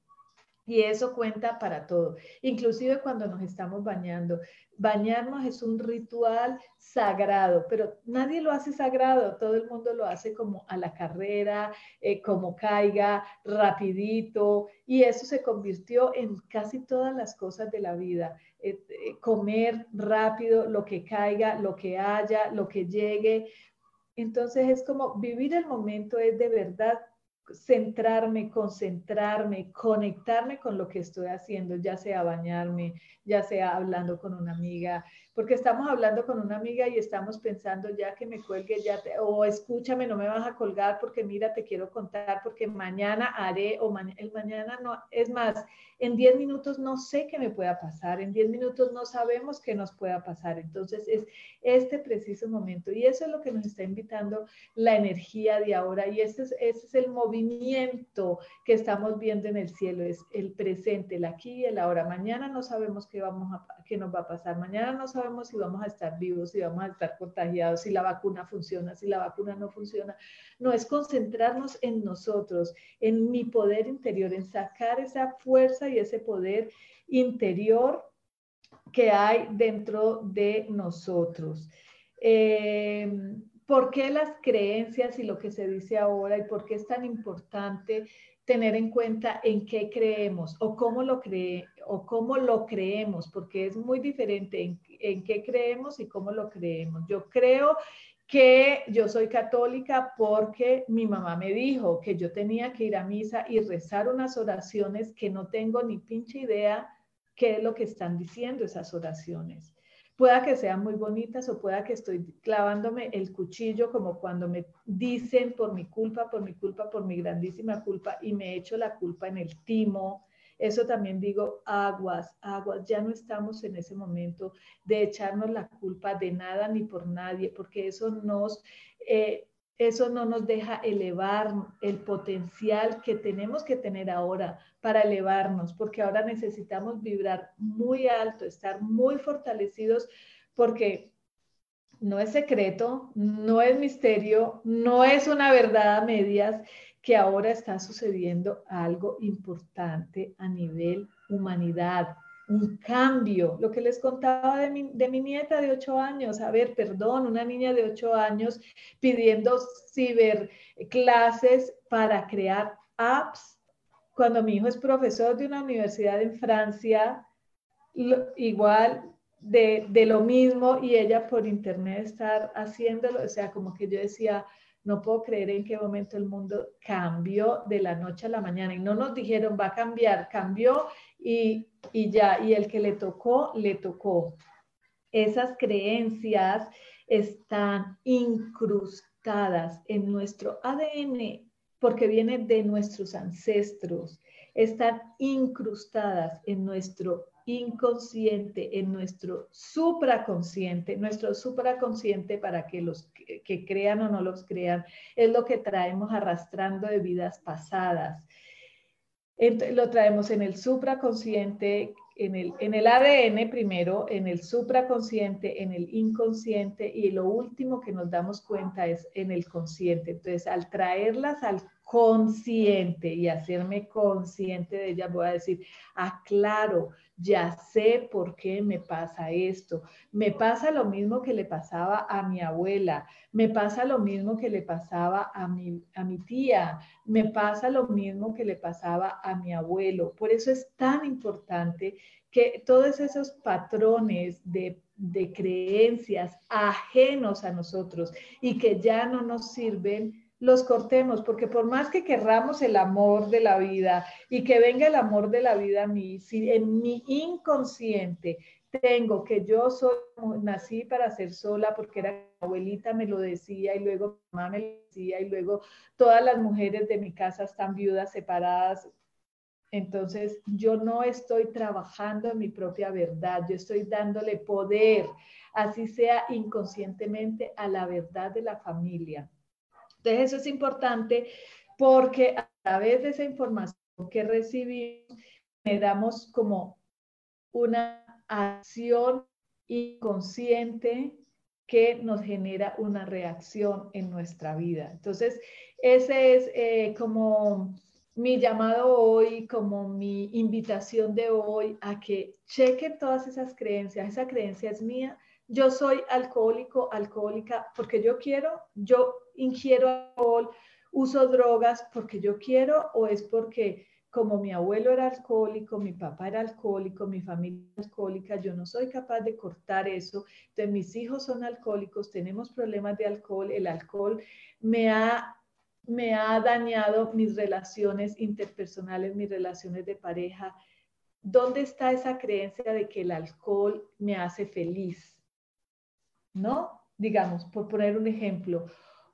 [0.68, 4.40] Y eso cuenta para todo, inclusive cuando nos estamos bañando.
[4.76, 10.34] Bañarnos es un ritual sagrado, pero nadie lo hace sagrado, todo el mundo lo hace
[10.34, 17.14] como a la carrera, eh, como caiga, rapidito, y eso se convirtió en casi todas
[17.14, 18.36] las cosas de la vida.
[18.58, 23.46] Eh, eh, comer rápido, lo que caiga, lo que haya, lo que llegue.
[24.16, 26.98] Entonces es como vivir el momento es de verdad
[27.52, 34.34] centrarme, concentrarme, conectarme con lo que estoy haciendo, ya sea bañarme, ya sea hablando con
[34.34, 35.04] una amiga,
[35.36, 39.44] porque estamos hablando con una amiga y estamos pensando ya que me cuelgue, ya o
[39.44, 43.94] escúchame, no me vas a colgar porque mira, te quiero contar porque mañana haré o
[44.16, 45.62] el mañana no, es más,
[45.98, 49.74] en 10 minutos no sé qué me pueda pasar, en 10 minutos no sabemos qué
[49.74, 51.26] nos pueda pasar, entonces es
[51.60, 52.90] este preciso momento.
[52.90, 56.06] Y eso es lo que nos está invitando la energía de ahora.
[56.08, 60.52] Y ese es, ese es el movimiento que estamos viendo en el cielo, es el
[60.52, 64.20] presente, el aquí y el ahora, mañana no sabemos qué, vamos a, qué nos va
[64.20, 67.82] a pasar, mañana no sabemos si vamos a estar vivos, si vamos a estar contagiados,
[67.82, 70.16] si la vacuna funciona, si la vacuna no funciona.
[70.58, 76.18] No es concentrarnos en nosotros, en mi poder interior, en sacar esa fuerza y ese
[76.18, 76.70] poder
[77.08, 78.04] interior
[78.92, 81.68] que hay dentro de nosotros.
[82.20, 83.12] Eh,
[83.66, 87.04] ¿Por qué las creencias y lo que se dice ahora y por qué es tan
[87.04, 88.06] importante
[88.46, 93.66] tener en cuenta en qué creemos o cómo lo cree o cómo lo creemos, porque
[93.66, 97.04] es muy diferente en qué creemos y cómo lo creemos.
[97.08, 97.76] Yo creo
[98.26, 103.04] que yo soy católica porque mi mamá me dijo que yo tenía que ir a
[103.04, 106.88] misa y rezar unas oraciones que no tengo ni pinche idea
[107.36, 109.74] qué es lo que están diciendo esas oraciones.
[110.16, 114.66] Pueda que sean muy bonitas o pueda que estoy clavándome el cuchillo como cuando me
[114.86, 118.94] dicen por mi culpa, por mi culpa, por mi grandísima culpa y me echo la
[118.94, 120.26] culpa en el timo
[120.58, 124.52] eso también digo, aguas, aguas, ya no estamos en ese momento
[124.84, 128.62] de echarnos la culpa de nada ni por nadie, porque eso nos...
[129.08, 135.74] Eh, eso no nos deja elevar el potencial que tenemos que tener ahora para elevarnos,
[135.74, 140.08] porque ahora necesitamos vibrar muy alto, estar muy fortalecidos,
[140.54, 141.12] porque
[142.00, 146.60] no es secreto, no es misterio, no es una verdad a medias
[147.06, 152.16] que ahora está sucediendo algo importante a nivel humanidad,
[152.48, 153.56] un cambio.
[153.60, 154.70] Lo que les contaba de
[155.08, 158.60] mi, nieta de ocho años, a ver, perdón, una niña de ocho años
[158.98, 159.56] pidiendo
[159.94, 163.56] ciberclases para crear apps.
[164.12, 167.24] Cuando mi hijo es profesor de una universidad en Francia,
[168.34, 173.88] igual de, de lo mismo y ella por internet estar haciéndolo, o sea, como que
[173.88, 174.44] yo decía,
[174.86, 178.72] no puedo creer en qué momento el mundo cambió de la noche a la mañana
[178.72, 180.86] y no nos dijeron va a cambiar, cambió
[181.18, 184.36] y, y ya, y el que le tocó, le tocó.
[185.10, 186.68] Esas creencias
[187.08, 194.20] están incrustadas en nuestro ADN porque vienen de nuestros ancestros,
[194.54, 200.96] están incrustadas en nuestro inconsciente, en nuestro supraconsciente.
[200.96, 203.04] Nuestro supraconsciente, para que los
[203.44, 208.26] que, crean o no los crean, es lo que traemos arrastrando de vidas pasadas.
[209.38, 215.72] lo traemos en el supraconsciente, en el, en el ADN primero, en el supraconsciente, en
[215.72, 220.12] el inconsciente y lo último que nos damos cuenta es en el consciente.
[220.12, 226.88] Entonces, al traerlas al consciente y hacerme consciente de ellas, voy a decir, ah, claro,
[227.16, 229.82] ya sé por qué me pasa esto.
[230.10, 234.50] Me pasa lo mismo que le pasaba a mi abuela, me pasa lo mismo que
[234.50, 239.36] le pasaba a mi, a mi tía, me pasa lo mismo que le pasaba a
[239.36, 240.12] mi abuelo.
[240.16, 241.98] Por eso es tan importante
[242.32, 249.52] que todos esos patrones de, de creencias ajenos a nosotros y que ya no nos
[249.52, 254.58] sirven, los cortemos, porque por más que querramos el amor de la vida y que
[254.60, 258.38] venga el amor de la vida a mí, si en mi inconsciente
[258.82, 259.96] tengo que yo soy,
[260.42, 265.20] nací para ser sola porque era abuelita me lo decía y luego mamá me decía
[265.20, 265.62] y luego
[265.96, 268.88] todas las mujeres de mi casa están viudas, separadas.
[269.70, 275.06] Entonces yo no estoy trabajando en mi propia verdad, yo estoy dándole poder,
[275.54, 279.28] así sea inconscientemente, a la verdad de la familia.
[280.06, 281.26] Entonces, eso es importante
[281.76, 283.76] porque a través de esa información
[284.10, 285.18] que recibimos,
[285.64, 286.78] le damos como
[287.52, 289.26] una acción
[289.66, 291.12] inconsciente
[291.66, 294.90] que nos genera una reacción en nuestra vida.
[294.92, 295.40] Entonces,
[295.78, 297.74] ese es eh, como
[298.14, 304.08] mi llamado hoy, como mi invitación de hoy a que chequen todas esas creencias.
[304.08, 305.18] Esa creencia es mía.
[305.48, 310.50] Yo soy alcohólico, alcohólica, porque yo quiero, yo ingiero alcohol,
[310.92, 316.28] uso drogas porque yo quiero o es porque como mi abuelo era alcohólico, mi papá
[316.28, 320.24] era alcohólico, mi familia era alcohólica, yo no soy capaz de cortar eso.
[320.48, 324.22] Entonces mis hijos son alcohólicos, tenemos problemas de alcohol, el alcohol
[324.58, 325.36] me ha,
[325.82, 330.56] me ha dañado mis relaciones interpersonales, mis relaciones de pareja.
[331.20, 335.20] ¿Dónde está esa creencia de que el alcohol me hace feliz?
[336.32, 336.80] ¿No?
[336.96, 338.64] Digamos, por poner un ejemplo,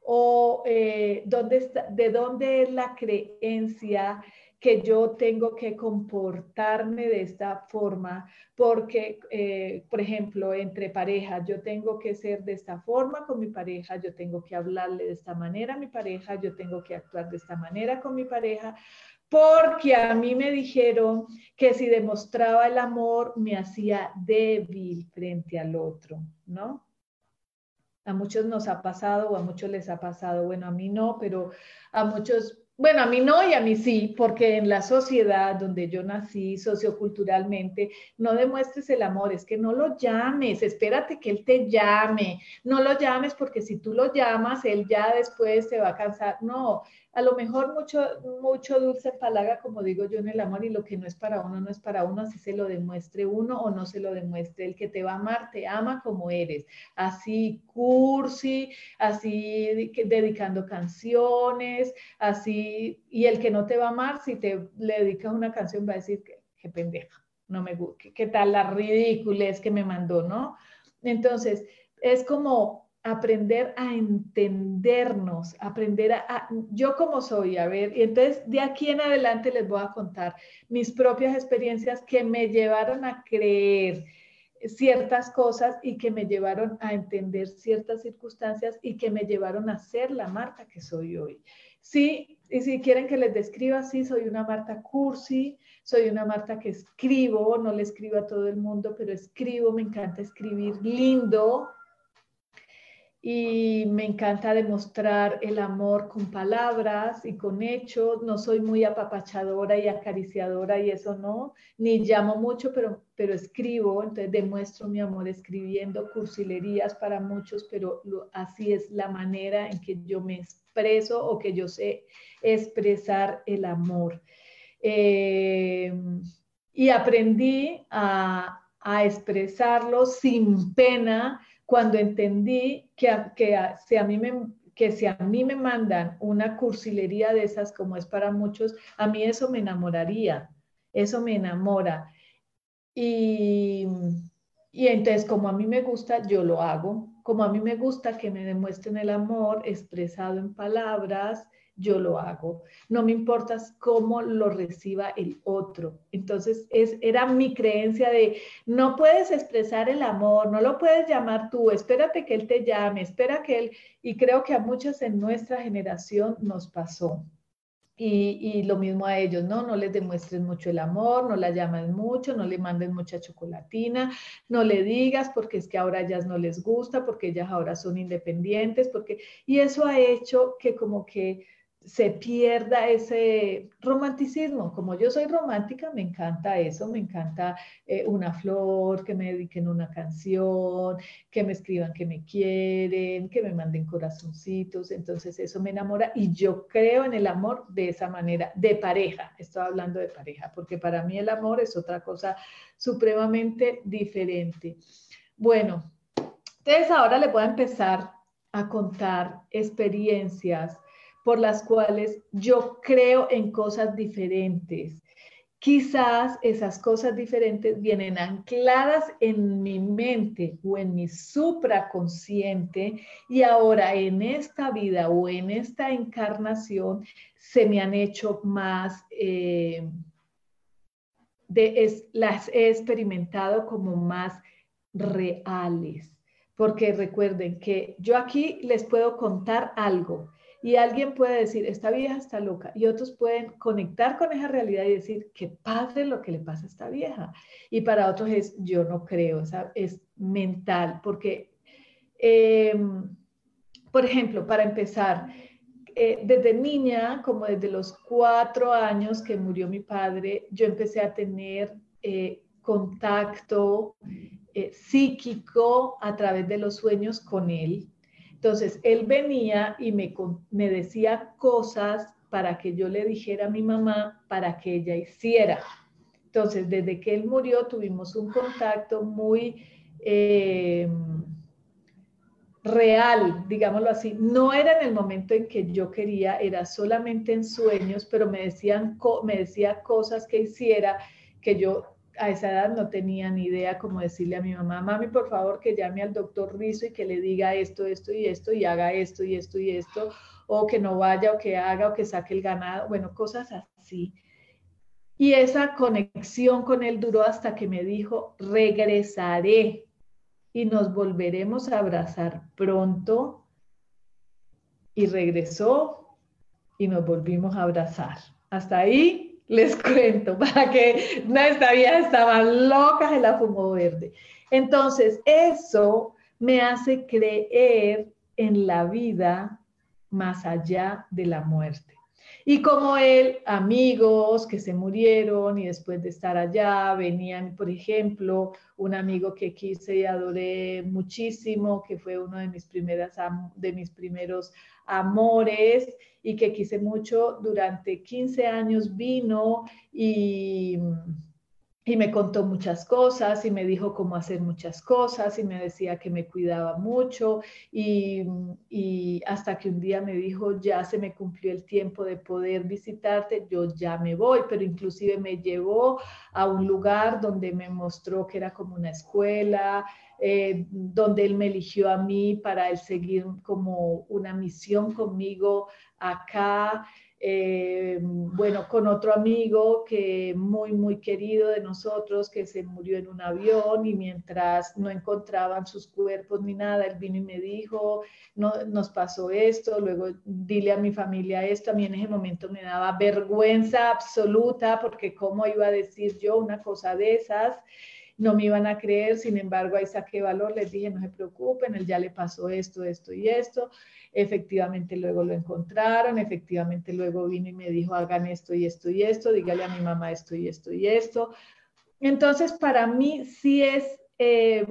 [0.04, 4.22] o eh, de dónde es la creencia
[4.62, 11.60] que yo tengo que comportarme de esta forma, porque, eh, por ejemplo, entre parejas, yo
[11.62, 15.34] tengo que ser de esta forma con mi pareja, yo tengo que hablarle de esta
[15.34, 18.76] manera a mi pareja, yo tengo que actuar de esta manera con mi pareja,
[19.28, 25.74] porque a mí me dijeron que si demostraba el amor me hacía débil frente al
[25.74, 26.86] otro, ¿no?
[28.04, 31.18] A muchos nos ha pasado o a muchos les ha pasado, bueno, a mí no,
[31.20, 31.50] pero
[31.92, 35.88] a muchos, bueno, a mí no y a mí sí, porque en la sociedad donde
[35.88, 41.44] yo nací socioculturalmente, no demuestres el amor, es que no lo llames, espérate que él
[41.44, 45.90] te llame, no lo llames porque si tú lo llamas, él ya después se va
[45.90, 46.82] a cansar, no,
[47.14, 48.00] a lo mejor mucho,
[48.40, 51.42] mucho dulce palaga, como digo yo en el amor, y lo que no es para
[51.42, 54.64] uno, no es para uno, así se lo demuestre uno o no se lo demuestre.
[54.64, 61.92] El que te va a amar, te ama como eres, así cursi, así dedicando canciones,
[62.18, 65.86] así, y el que no te va a amar, si te le dedicas una canción,
[65.86, 69.84] va a decir que, qué pendeja, no me gusta, qué tal la es que me
[69.84, 70.56] mandó, ¿no?
[71.02, 71.64] Entonces,
[72.00, 78.60] es como aprender a entendernos, aprender a, yo como soy, a ver, y entonces de
[78.60, 80.36] aquí en adelante les voy a contar
[80.68, 84.04] mis propias experiencias que me llevaron a creer
[84.68, 89.78] ciertas cosas y que me llevaron a entender ciertas circunstancias y que me llevaron a
[89.78, 91.42] ser la Marta que soy hoy.
[91.80, 96.60] Sí, y si quieren que les describa, sí, soy una Marta cursi, soy una Marta
[96.60, 101.68] que escribo, no le escribo a todo el mundo, pero escribo, me encanta escribir lindo,
[103.24, 108.20] y me encanta demostrar el amor con palabras y con hechos.
[108.22, 114.02] No soy muy apapachadora y acariciadora y eso no, ni llamo mucho, pero, pero escribo,
[114.02, 118.02] entonces demuestro mi amor escribiendo cursilerías para muchos, pero
[118.32, 122.04] así es la manera en que yo me expreso o que yo sé
[122.42, 124.20] expresar el amor.
[124.80, 125.94] Eh,
[126.72, 131.40] y aprendí a, a expresarlo sin pena
[131.72, 136.58] cuando entendí que, que, si a mí me, que si a mí me mandan una
[136.58, 140.50] cursilería de esas como es para muchos, a mí eso me enamoraría,
[140.92, 142.12] eso me enamora.
[142.94, 143.86] Y,
[144.70, 147.08] y entonces como a mí me gusta, yo lo hago.
[147.22, 152.18] Como a mí me gusta que me demuestren el amor expresado en palabras, yo lo
[152.18, 152.62] hago.
[152.88, 155.98] No me importa cómo lo reciba el otro.
[156.12, 161.50] Entonces, es, era mi creencia de, no puedes expresar el amor, no lo puedes llamar
[161.50, 163.70] tú, espérate que él te llame, espera que él,
[164.02, 167.24] y creo que a muchas en nuestra generación nos pasó.
[167.94, 169.62] Y, y, lo mismo a ellos, ¿no?
[169.62, 174.10] No les demuestres mucho el amor, no la llamen mucho, no le manden mucha chocolatina,
[174.48, 177.98] no le digas porque es que ahora ellas no les gusta, porque ellas ahora son
[177.98, 179.18] independientes, porque...
[179.46, 181.46] Y eso ha hecho que como que
[181.84, 184.72] se pierda ese romanticismo.
[184.72, 187.56] Como yo soy romántica, me encanta eso, me encanta
[187.86, 190.96] eh, una flor, que me dediquen una canción,
[191.30, 194.90] que me escriban que me quieren, que me manden corazoncitos.
[194.90, 199.32] Entonces eso me enamora y yo creo en el amor de esa manera, de pareja.
[199.38, 202.36] Estoy hablando de pareja, porque para mí el amor es otra cosa
[202.76, 204.76] supremamente diferente.
[205.36, 205.90] Bueno,
[206.64, 208.12] entonces ahora le voy a empezar
[208.52, 210.78] a contar experiencias
[211.24, 215.02] por las cuales yo creo en cosas diferentes.
[215.62, 223.94] Quizás esas cosas diferentes vienen ancladas en mi mente o en mi supraconsciente y ahora
[223.94, 227.06] en esta vida o en esta encarnación
[227.38, 229.88] se me han hecho más, eh,
[231.46, 234.40] de, las he experimentado como más
[234.92, 236.12] reales.
[236.56, 240.31] Porque recuerden que yo aquí les puedo contar algo,
[240.62, 242.70] y alguien puede decir, esta vieja está loca.
[242.76, 246.64] Y otros pueden conectar con esa realidad y decir, qué padre lo que le pasa
[246.64, 247.32] a esta vieja.
[247.68, 249.42] Y para otros es, yo no creo,
[249.74, 251.00] es mental.
[251.02, 251.52] Porque,
[252.18, 253.16] em,
[253.90, 255.26] por ejemplo, para empezar,
[255.96, 261.12] eh, desde niña, como desde los cuatro años que murió mi padre, yo empecé a
[261.12, 263.96] tener eh, contacto
[264.54, 267.91] eh, psíquico a través de los sueños con él.
[268.42, 274.20] Entonces, él venía y me, decía cosas para que yo le dijera a mi mamá
[274.26, 275.60] para que ella hiciera.
[276.24, 279.64] Entonces, desde que él murió, tuvimos un contacto muy
[280.00, 280.88] eh,
[282.64, 284.16] real, digámoslo así.
[284.18, 288.42] No era en el momento en que yo quería, era solamente en sueños, pero me,
[288.42, 290.98] decían, me decía cosas que hiciera
[291.40, 295.08] que yo a esa edad no tenía ni idea cómo decirle a mi mamá, mami,
[295.08, 298.52] por favor, que llame al doctor Rizo y que le diga esto, esto y esto
[298.52, 300.10] y haga esto y esto y esto,
[300.46, 303.48] o que no vaya o que haga o que saque el ganado, bueno, cosas
[303.78, 304.12] así.
[305.18, 309.86] Y esa conexión con él duró hasta que me dijo, regresaré
[310.52, 313.46] y nos volveremos a abrazar pronto.
[314.94, 316.18] Y regresó
[316.76, 318.18] y nos volvimos a abrazar.
[318.50, 324.12] Hasta ahí les cuento, para que no, esta vieja estaba loca, en la fumo verde.
[324.50, 329.60] Entonces, eso me hace creer en la vida
[330.10, 331.94] más allá de la muerte.
[332.46, 338.52] Y como él, amigos que se murieron y después de estar allá venían, por ejemplo,
[338.78, 343.16] un amigo que quise y adoré muchísimo, que fue uno de mis, primeras,
[343.54, 344.52] de mis primeros
[344.86, 350.78] amores y que quise mucho durante 15 años, vino y
[351.84, 355.98] y me contó muchas cosas y me dijo cómo hacer muchas cosas y me decía
[355.98, 357.40] que me cuidaba mucho
[357.72, 362.64] y, hasta que un día me dijo, ya se me cumplió el tiempo de poder
[362.64, 366.00] visitarte, yo ya me voy, pero inclusive me llevó
[366.32, 369.84] a un lugar donde me mostró que era como una escuela,
[370.20, 375.68] eh, donde él me eligió a mí para él seguir como una misión conmigo
[376.10, 376.86] acá.
[377.24, 383.06] Eh, bueno, con otro amigo que muy, muy querido de nosotros, que se murió en
[383.06, 388.02] un avión y mientras no encontraban sus cuerpos ni nada, él vino y me dijo,
[388.34, 392.48] no, nos pasó esto, luego dile a mi familia esto, a mí en ese momento
[392.48, 397.56] me daba vergüenza absoluta porque cómo iba a decir yo una cosa de esas
[398.18, 401.74] no me iban a creer, sin embargo ahí saqué valor, les dije no se preocupen,
[401.74, 403.70] él ya le pasó esto, esto y esto,
[404.12, 409.02] efectivamente luego lo encontraron, efectivamente luego vino y me dijo, hagan esto y esto y
[409.02, 411.32] esto, dígale a mi mamá esto y esto y esto.
[412.00, 414.66] Entonces, para mí sí es eh,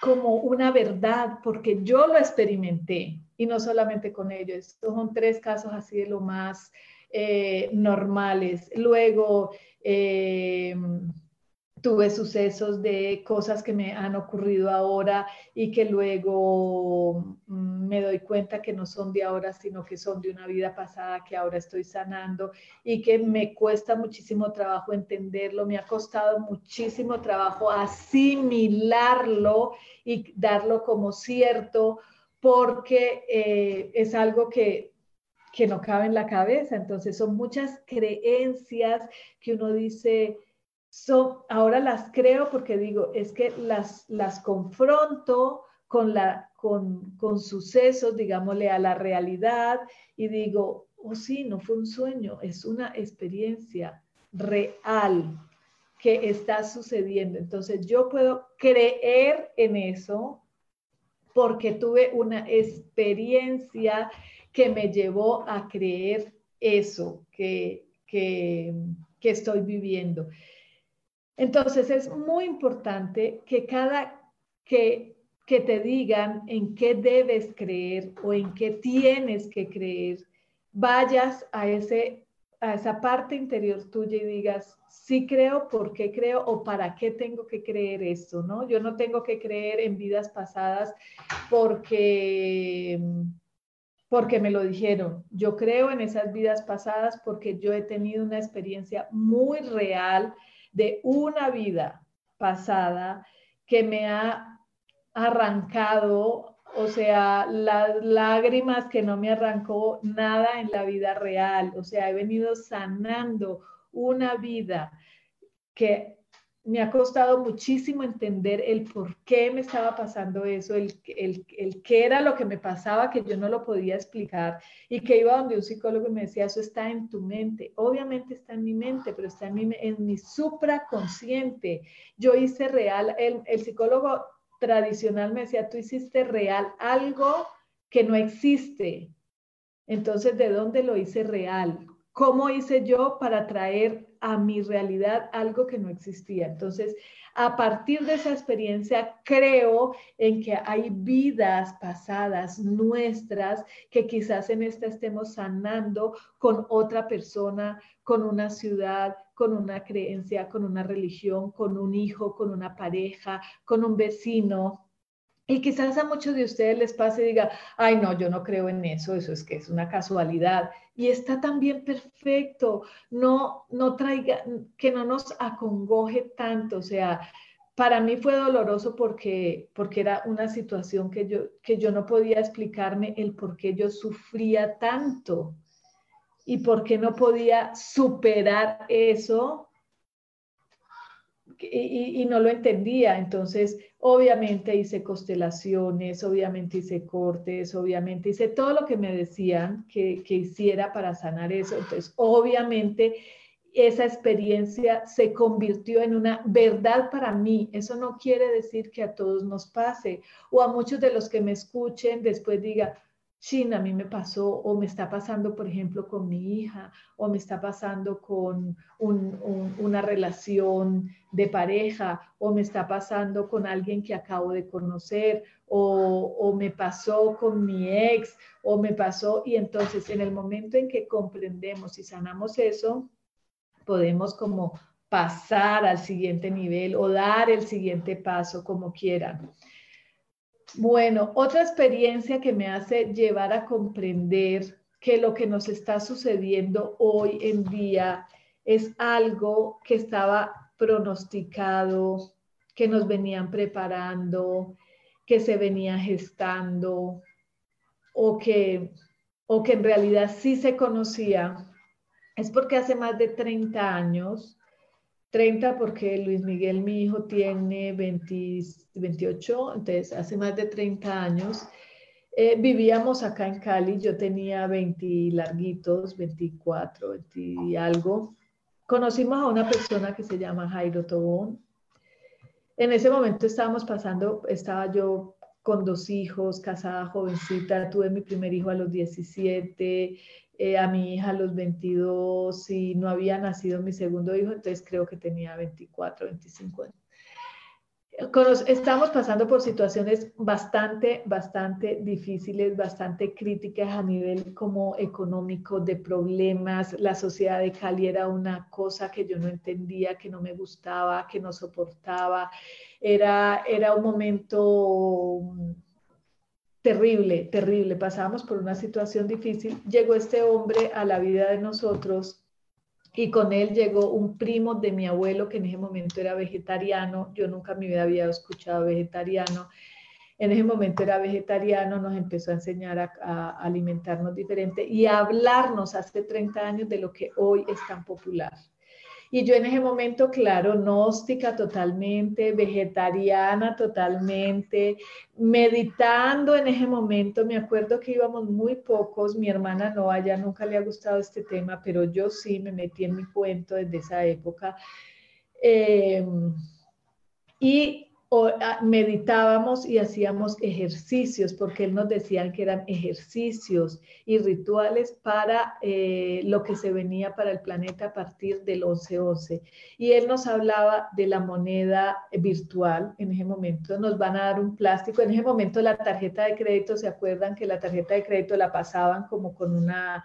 [0.00, 4.58] como una verdad, porque yo lo experimenté y no solamente con ellos.
[4.58, 6.72] Estos son tres casos así de lo más
[7.10, 8.70] eh, normales.
[8.74, 9.50] Luego,
[9.84, 10.74] eh,
[11.82, 18.20] tuve sucesos de cosas que me han ocurrido ahora y que luego mm, me doy
[18.20, 21.58] cuenta que no son de ahora, sino que son de una vida pasada que ahora
[21.58, 22.52] estoy sanando
[22.84, 29.72] y que me cuesta muchísimo trabajo entenderlo, me ha costado muchísimo trabajo asimilarlo
[30.04, 31.98] y darlo como cierto
[32.40, 34.92] porque eh, es algo que
[35.52, 36.76] que no cabe en la cabeza.
[36.76, 39.02] Entonces son muchas creencias
[39.38, 40.38] que uno dice,
[41.48, 48.16] ahora las creo porque digo, es que las, las confronto con, la, con, con sucesos,
[48.16, 49.80] digámosle, a la realidad
[50.16, 55.38] y digo, oh sí, no fue un sueño, es una experiencia real
[55.98, 57.38] que está sucediendo.
[57.38, 60.42] Entonces yo puedo creer en eso
[61.34, 64.10] porque tuve una experiencia
[64.52, 68.74] que me llevó a creer eso que, que,
[69.20, 70.28] que estoy viviendo.
[71.36, 74.20] Entonces es muy importante que cada
[74.64, 75.16] que,
[75.46, 80.18] que te digan en qué debes creer o en qué tienes que creer,
[80.72, 82.26] vayas a, ese,
[82.60, 87.10] a esa parte interior tuya y digas, sí creo, ¿por qué creo o para qué
[87.10, 88.42] tengo que creer esto?
[88.42, 88.68] ¿no?
[88.68, 90.94] Yo no tengo que creer en vidas pasadas
[91.50, 93.00] porque
[94.08, 95.24] porque me lo dijeron.
[95.30, 100.34] Yo creo en esas vidas pasadas porque yo he tenido una experiencia muy real
[100.72, 102.02] de una vida
[102.38, 103.26] pasada
[103.66, 104.58] que me ha
[105.14, 111.84] arrancado, o sea, las lágrimas que no me arrancó nada en la vida real, o
[111.84, 113.60] sea, he venido sanando
[113.92, 114.90] una vida
[115.74, 116.16] que
[116.64, 121.82] me ha costado muchísimo entender el por qué me estaba pasando eso, el, el, el,
[121.82, 125.36] qué era lo que me pasaba que yo no lo podía explicar y que iba
[125.36, 127.72] donde un psicólogo y me decía, eso está en tu mente.
[127.74, 131.82] Obviamente está en mi mente, pero está en mi, en mi supraconsciente.
[132.16, 134.24] Yo hice real, el, el psicólogo
[134.60, 137.48] tradicional me decía, tú hiciste real algo
[137.90, 139.10] que no existe.
[139.88, 141.86] Entonces, ¿de dónde lo hice real?
[142.12, 146.46] ¿Cómo hice yo para traer a mi realidad algo que no existía.
[146.46, 146.96] Entonces,
[147.34, 154.62] a partir de esa experiencia, creo en que hay vidas pasadas nuestras que quizás en
[154.62, 161.50] esta estemos sanando con otra persona, con una ciudad, con una creencia, con una religión,
[161.50, 164.91] con un hijo, con una pareja, con un vecino,
[165.46, 168.68] y quizás a muchos de ustedes les pase y diga, ay, no, yo no creo
[168.68, 170.70] en eso, eso es que es una casualidad.
[170.94, 174.44] Y está también perfecto, no, no traiga,
[174.76, 176.78] que no nos acongoje tanto.
[176.78, 177.20] O sea,
[177.74, 182.38] para mí fue doloroso porque, porque era una situación que yo, que yo no podía
[182.38, 185.54] explicarme el por qué yo sufría tanto
[186.44, 189.68] y por qué no podía superar eso
[191.70, 193.18] y, no lo entendía.
[193.18, 200.22] Entonces, obviamente hice constelaciones, obviamente hice cortes, obviamente hice todo lo que me decían que,
[200.24, 201.76] que hiciera para sanar eso.
[201.76, 203.16] Entonces, obviamente
[203.74, 207.70] esa experiencia se convirtió en una verdad para mí.
[207.72, 211.40] Eso no quiere decir que a todos nos pase o a muchos de los que
[211.40, 213.02] me escuchen después diga,
[213.42, 217.28] China, a mí me pasó o me está pasando, por ejemplo, con mi hija o
[217.28, 224.14] me está pasando con una relación de pareja o me está pasando con alguien que
[224.14, 230.08] acabo de conocer o, o me pasó con mi ex o me pasó y entonces
[230.10, 233.10] en el momento en que comprendemos y sanamos eso,
[233.84, 234.78] podemos como
[235.08, 239.50] pasar al siguiente nivel o dar el siguiente paso como quieran.
[240.74, 246.96] Bueno, otra experiencia que me hace llevar a comprender que lo que nos está sucediendo
[246.98, 248.26] hoy en día
[248.64, 252.32] es algo que estaba pronosticado,
[252.74, 254.76] que nos venían preparando,
[255.26, 257.22] que se venía gestando
[258.14, 258.92] o que,
[259.46, 261.68] o que en realidad sí se conocía,
[262.34, 264.58] es porque hace más de 30 años
[265.32, 271.66] 30 porque Luis Miguel, mi hijo, tiene 28, entonces hace más de 30 años.
[272.36, 278.36] Eh, vivíamos acá en Cali, yo tenía 20 larguitos, 24, 20 y algo.
[278.86, 281.58] Conocimos a una persona que se llama Jairo Tobón.
[282.76, 288.52] En ese momento estábamos pasando, estaba yo con dos hijos, casada, jovencita, tuve mi primer
[288.52, 290.18] hijo a los 17,
[290.64, 294.84] eh, a mi hija a los 22 y no había nacido mi segundo hijo, entonces
[294.86, 296.94] creo que tenía 24, 25 años.
[298.68, 306.92] Estamos pasando por situaciones bastante, bastante difíciles, bastante críticas a nivel como económico, de problemas.
[307.00, 311.26] La sociedad de Cali era una cosa que yo no entendía, que no me gustaba,
[311.26, 312.52] que no soportaba.
[313.00, 315.40] Era, era un momento
[316.82, 317.96] terrible, terrible.
[317.96, 319.80] Pasábamos por una situación difícil.
[319.84, 322.44] Llegó este hombre a la vida de nosotros
[323.14, 327.32] y con él llegó un primo de mi abuelo que en ese momento era vegetariano.
[327.34, 329.68] Yo nunca en mi vida había escuchado vegetariano.
[330.38, 335.18] En ese momento era vegetariano, nos empezó a enseñar a, a alimentarnos diferente y a
[335.18, 338.52] hablarnos hace 30 años de lo que hoy es tan popular.
[339.34, 344.98] Y yo en ese momento, claro, gnóstica totalmente, vegetariana totalmente,
[345.38, 350.36] meditando en ese momento, me acuerdo que íbamos muy pocos, mi hermana no, a ella
[350.36, 353.96] nunca le ha gustado este tema, pero yo sí me metí en mi cuento desde
[353.96, 354.76] esa época.
[355.62, 356.22] Eh,
[357.58, 365.12] y Ah, meditábamos y hacíamos ejercicios, porque él nos decía que eran ejercicios y rituales
[365.22, 369.60] para eh, lo que se venía para el planeta a partir del 11-11.
[369.98, 373.98] Y él nos hablaba de la moneda virtual en ese momento.
[373.98, 375.20] Nos van a dar un plástico.
[375.20, 378.72] En ese momento la tarjeta de crédito, ¿se acuerdan que la tarjeta de crédito la
[378.72, 380.24] pasaban como con una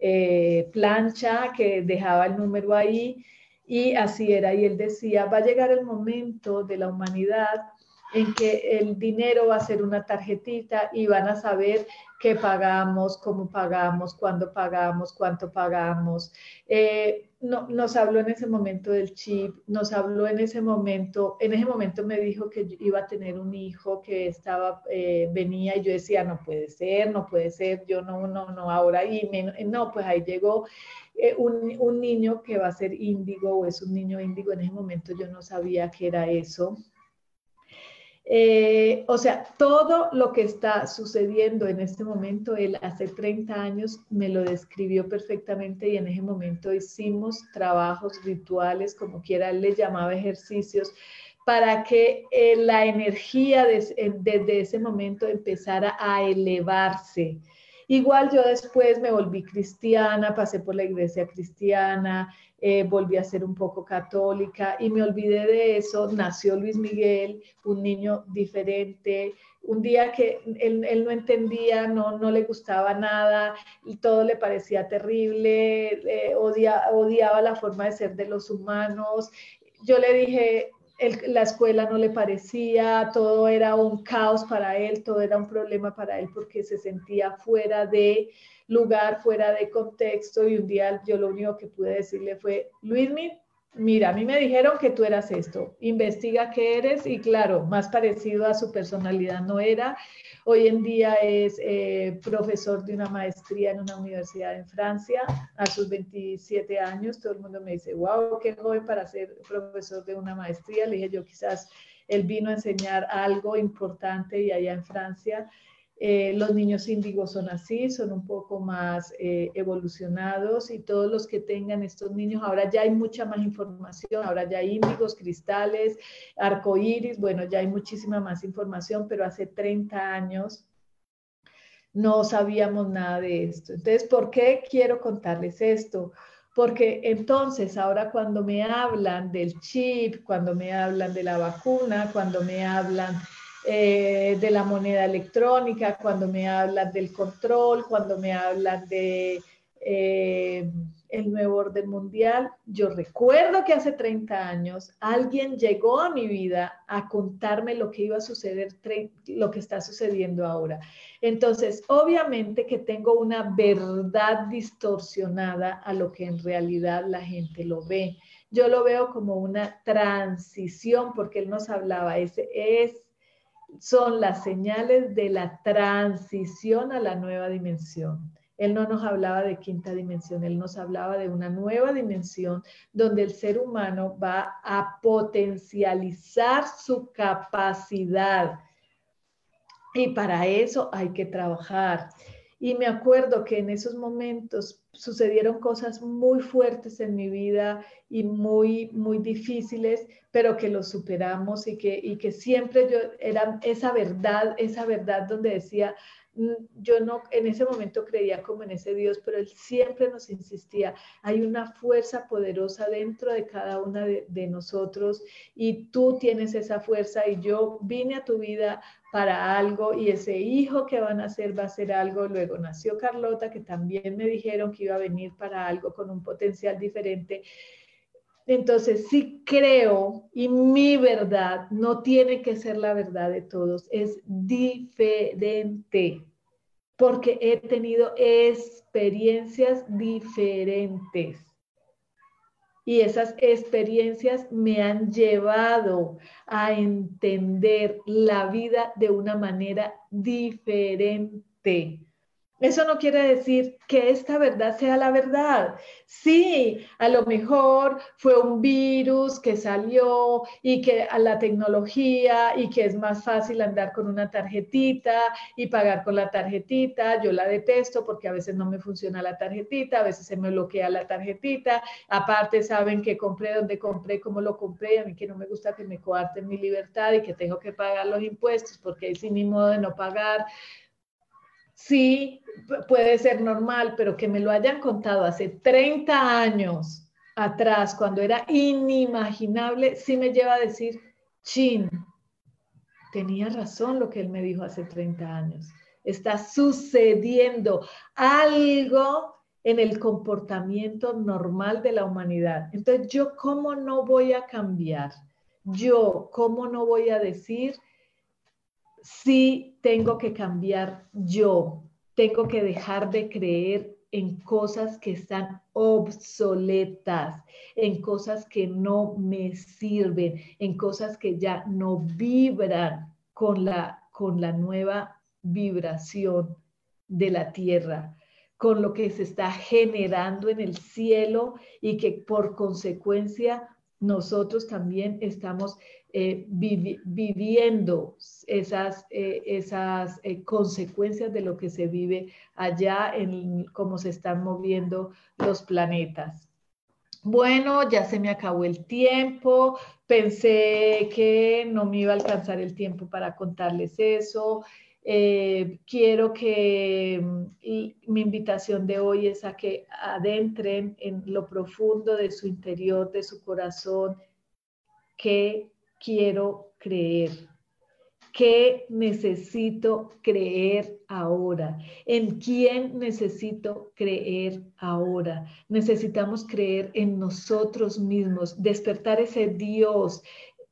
[0.00, 3.24] eh, plancha que dejaba el número ahí?
[3.66, 7.72] Y así era, y él decía, va a llegar el momento de la humanidad
[8.12, 11.86] en que el dinero va a ser una tarjetita y van a saber
[12.24, 16.32] qué pagamos, cómo pagamos, cuándo pagamos, cuánto pagamos.
[16.66, 21.52] Eh, no, nos habló en ese momento del chip, nos habló en ese momento, en
[21.52, 25.82] ese momento me dijo que iba a tener un hijo que estaba, eh, venía y
[25.82, 29.28] yo decía, no puede ser, no puede ser, yo no, no, no, ahora, y
[29.66, 30.64] no, pues ahí llegó
[31.16, 34.60] eh, un, un, niño que va a ser índigo o es un niño índigo, en
[34.62, 36.78] ese momento yo no sabía que era eso.
[38.26, 44.00] Eh, o sea, todo lo que está sucediendo en este momento, él hace 30 años
[44.08, 49.74] me lo describió perfectamente y en ese momento hicimos trabajos rituales, como quiera, él le
[49.74, 50.94] llamaba ejercicios,
[51.44, 57.38] para que eh, la energía desde ese momento empezara a elevarse
[57.88, 63.44] Igual yo después me volví cristiana, pasé por la iglesia cristiana, eh, volví a ser
[63.44, 66.10] un poco católica y me olvidé de eso.
[66.10, 72.42] Nació Luis Miguel, un niño diferente, un día que él, no entendía, no, no, le
[72.42, 73.54] gustaba nada,
[73.84, 79.30] y todo le parecía terrible, eh, odiaba la forma de ser de los humanos.
[79.84, 80.70] Yo le dije,
[81.26, 85.94] la escuela no le parecía, todo era un caos para él, todo era un problema
[85.94, 88.30] para él porque se sentía fuera de
[88.68, 93.32] lugar, fuera de contexto y un día yo lo único que pude decirle fue, Luismi,
[93.74, 97.88] mira, a mí me dijeron que tú eras esto, investiga qué eres y claro, más
[97.88, 99.96] parecido a su personalidad no era.
[100.44, 105.22] Hoy en día es eh, profesor de una maestría en una universidad en Francia
[105.56, 107.18] a sus 27 años.
[107.18, 110.86] Todo el mundo me dice, wow, qué joven para ser profesor de una maestría.
[110.86, 111.70] Le dije yo, quizás
[112.08, 115.48] él vino a enseñar algo importante y allá en Francia.
[115.96, 121.26] Eh, los niños índigos son así, son un poco más eh, evolucionados y todos los
[121.26, 125.96] que tengan estos niños, ahora ya hay mucha más información, ahora ya hay índigos, cristales,
[126.36, 130.66] arcoíris, bueno, ya hay muchísima más información, pero hace 30 años
[131.92, 133.72] no sabíamos nada de esto.
[133.72, 136.12] Entonces, ¿por qué quiero contarles esto?
[136.56, 142.42] Porque entonces ahora cuando me hablan del chip, cuando me hablan de la vacuna, cuando
[142.42, 143.16] me hablan
[143.66, 149.42] eh, de la moneda electrónica, cuando me hablan del control, cuando me hablan de...
[149.86, 150.70] Eh,
[151.14, 152.50] el nuevo orden mundial.
[152.66, 158.02] Yo recuerdo que hace 30 años alguien llegó a mi vida a contarme lo que
[158.02, 158.76] iba a suceder,
[159.28, 160.80] lo que está sucediendo ahora.
[161.20, 167.84] Entonces, obviamente que tengo una verdad distorsionada a lo que en realidad la gente lo
[167.86, 168.16] ve.
[168.50, 172.34] Yo lo veo como una transición, porque él nos hablaba, es,
[173.80, 178.32] son las señales de la transición a la nueva dimensión.
[178.56, 182.62] Él no nos hablaba de quinta dimensión, él nos hablaba de una nueva dimensión
[182.92, 188.60] donde el ser humano va a potencializar su capacidad.
[189.92, 192.10] Y para eso hay que trabajar.
[192.60, 198.24] Y me acuerdo que en esos momentos sucedieron cosas muy fuertes en mi vida y
[198.24, 203.92] muy, muy difíciles, pero que los superamos y que, y que siempre yo era esa
[203.92, 205.94] verdad, esa verdad donde decía,
[206.36, 210.30] Mm, yo no en ese momento creía como en ese Dios, pero Él siempre nos
[210.30, 215.22] insistía, hay una fuerza poderosa dentro de cada una de, nosotros
[215.54, 218.82] y tú tienes esa fuerza y yo vine a tu vida
[219.14, 222.26] para algo y ese hijo que van a ser va a ser algo.
[222.26, 226.20] Luego nació Carlota, que también me dijeron que iba a venir para algo con un
[226.20, 227.44] potencial diferente.
[228.44, 234.20] Entonces, sí creo y mi verdad no tiene que ser la verdad de todos, es
[234.26, 234.66] diferente,
[236.96, 241.53] porque he tenido experiencias diferentes.
[242.84, 252.00] Y esas experiencias me han llevado a entender la vida de una manera diferente.
[252.60, 255.74] Eso no quiere decir que esta verdad sea la verdad.
[256.06, 262.70] Sí, a lo mejor fue un virus que salió y que a la tecnología y
[262.70, 265.20] que es más fácil andar con una tarjetita
[265.56, 267.20] y pagar con la tarjetita.
[267.22, 270.50] Yo la detesto porque a veces no me funciona la tarjetita, a veces se me
[270.50, 271.82] bloquea la tarjetita.
[272.08, 275.00] Aparte saben que compré donde compré, cómo lo compré.
[275.00, 277.72] A mí que no me gusta que me coarten mi libertad y que tengo que
[277.72, 280.46] pagar los impuestos porque sin mi modo de no pagar
[281.74, 282.42] sí
[282.88, 288.44] puede ser normal, pero que me lo hayan contado hace 30 años atrás, cuando era
[288.48, 291.00] inimaginable, sí me lleva a decir,
[291.42, 291.90] chin,
[293.12, 295.68] tenía razón lo que él me dijo hace 30 años.
[296.04, 302.68] Está sucediendo algo en el comportamiento normal de la humanidad.
[302.72, 305.12] Entonces, ¿yo cómo no voy a cambiar?
[305.64, 307.74] Yo, ¿cómo no voy a decir
[309.04, 311.84] sí tengo que cambiar yo,
[312.14, 317.42] tengo que dejar de creer en cosas que están obsoletas,
[317.76, 324.40] en cosas que no me sirven, en cosas que ya no vibran con la, con
[324.40, 326.56] la nueva vibración
[327.08, 328.16] de la tierra,
[328.56, 333.68] con lo que se está generando en el cielo y que por consecuencia
[334.00, 335.76] nosotros también estamos
[336.16, 343.98] eh, viviendo esas, eh, esas eh, consecuencias de lo que se vive allá en cómo
[343.98, 346.48] se están moviendo los planetas.
[347.24, 352.76] Bueno, ya se me acabó el tiempo, pensé que no me iba a alcanzar el
[352.76, 354.64] tiempo para contarles eso.
[355.02, 357.44] quiero que mm,
[358.06, 363.24] mi invitación de hoy es a que adentren en lo profundo de su interior, de
[363.24, 364.16] su corazón,
[365.16, 365.73] que
[366.04, 367.30] quiero creer?
[368.32, 371.78] ¿Qué necesito creer ahora?
[372.04, 375.46] ¿En quién necesito creer ahora?
[375.68, 380.22] Necesitamos creer en nosotros mismos, despertar ese Dios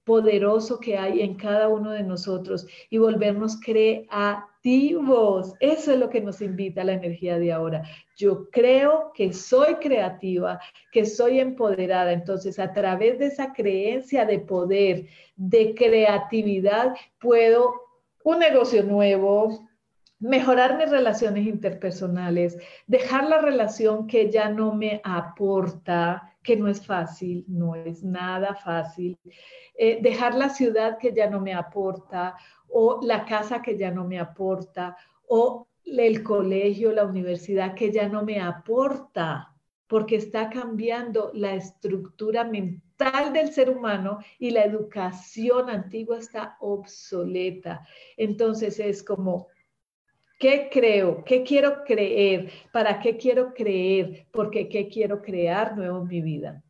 [0.04, 6.20] poderoso que hay en cada uno de nosotros y volvernos creativos eso es lo que
[6.20, 7.82] nos invita a la energía de ahora.
[8.16, 10.60] Yo creo que soy creativa,
[10.92, 12.12] que soy empoderada.
[12.12, 15.06] Entonces, a través de esa creencia de poder,
[15.36, 17.74] de creatividad, puedo
[18.24, 19.68] un negocio nuevo,
[20.20, 22.56] mejorar mis relaciones interpersonales,
[22.86, 28.54] dejar la relación que ya no me aporta, que no es fácil, no es nada
[28.54, 29.18] fácil,
[29.74, 32.36] eh, dejar la ciudad que ya no me aporta
[32.72, 34.96] o la casa que ya no me aporta,
[35.28, 39.54] o el colegio, la universidad que ya no me aporta,
[39.86, 47.86] porque está cambiando la estructura mental del ser humano y la educación antigua está obsoleta.
[48.16, 49.48] Entonces es como,
[50.42, 51.22] ¿Qué creo?
[51.22, 52.50] ¿Qué quiero creer?
[52.72, 54.26] ¿Para qué quiero creer?
[54.32, 56.64] Porque ¿qué quiero crear nuevo en mi vida?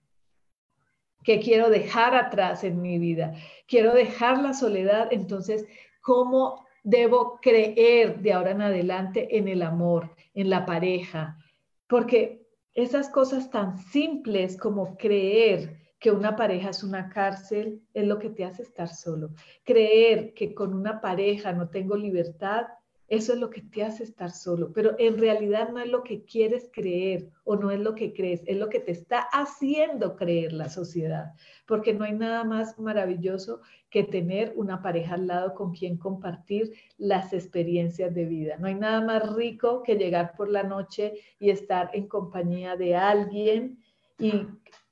[1.25, 3.33] ¿Qué quiero dejar atrás en mi vida?
[3.67, 5.65] Quiero dejar la soledad, entonces,
[6.03, 11.39] ¿cómo debo creer de ahora en adelante en el amor, en la pareja?
[11.87, 18.19] Porque esas cosas tan simples como creer que una pareja es una cárcel es lo
[18.19, 19.31] que te hace estar solo.
[19.65, 22.67] Creer que con una pareja no tengo libertad
[23.09, 26.25] eso es lo que te hace estar solo, pero en realidad no es lo que
[26.25, 30.53] quieres creer o no es lo que crees, es lo que te está haciendo creer
[30.53, 31.33] la sociedad,
[31.67, 36.73] porque no hay nada más maravilloso que tener una pareja al lado con quien compartir
[36.97, 38.57] las experiencias de vida.
[38.57, 42.97] No hay nada más rico que llegar por la noche y estar en compañía de
[42.97, 43.79] alguien
[44.19, 44.33] y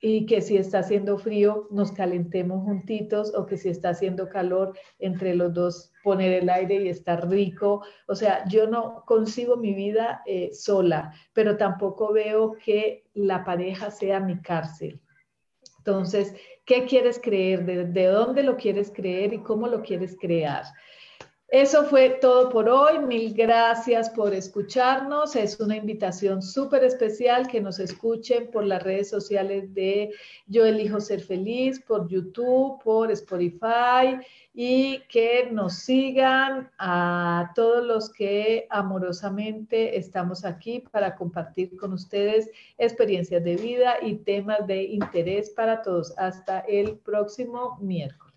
[0.01, 4.77] y que si está haciendo frío nos calentemos juntitos o que si está haciendo calor
[4.99, 7.83] entre los dos poner el aire y estar rico.
[8.07, 13.91] O sea, yo no consigo mi vida eh, sola, pero tampoco veo que la pareja
[13.91, 15.01] sea mi cárcel.
[15.79, 16.35] Entonces,
[16.65, 17.65] ¿qué quieres creer?
[17.65, 20.65] ¿De, dónde lo quieres creer y cómo lo quieres crear?
[21.51, 23.01] Eso fue todo por hoy.
[23.01, 25.35] Mil gracias por escucharnos.
[25.35, 30.15] Es una invitación súper especial que nos escuchen por las redes sociales de
[30.47, 34.25] Yo Elijo Ser Feliz, por YouTube, por Spotify
[34.55, 42.49] y que nos sigan a todos los que amorosamente estamos aquí para compartir con ustedes
[42.79, 46.15] experiencias de vida y temas de interés para todos.
[46.17, 48.37] Hasta el próximo miércoles.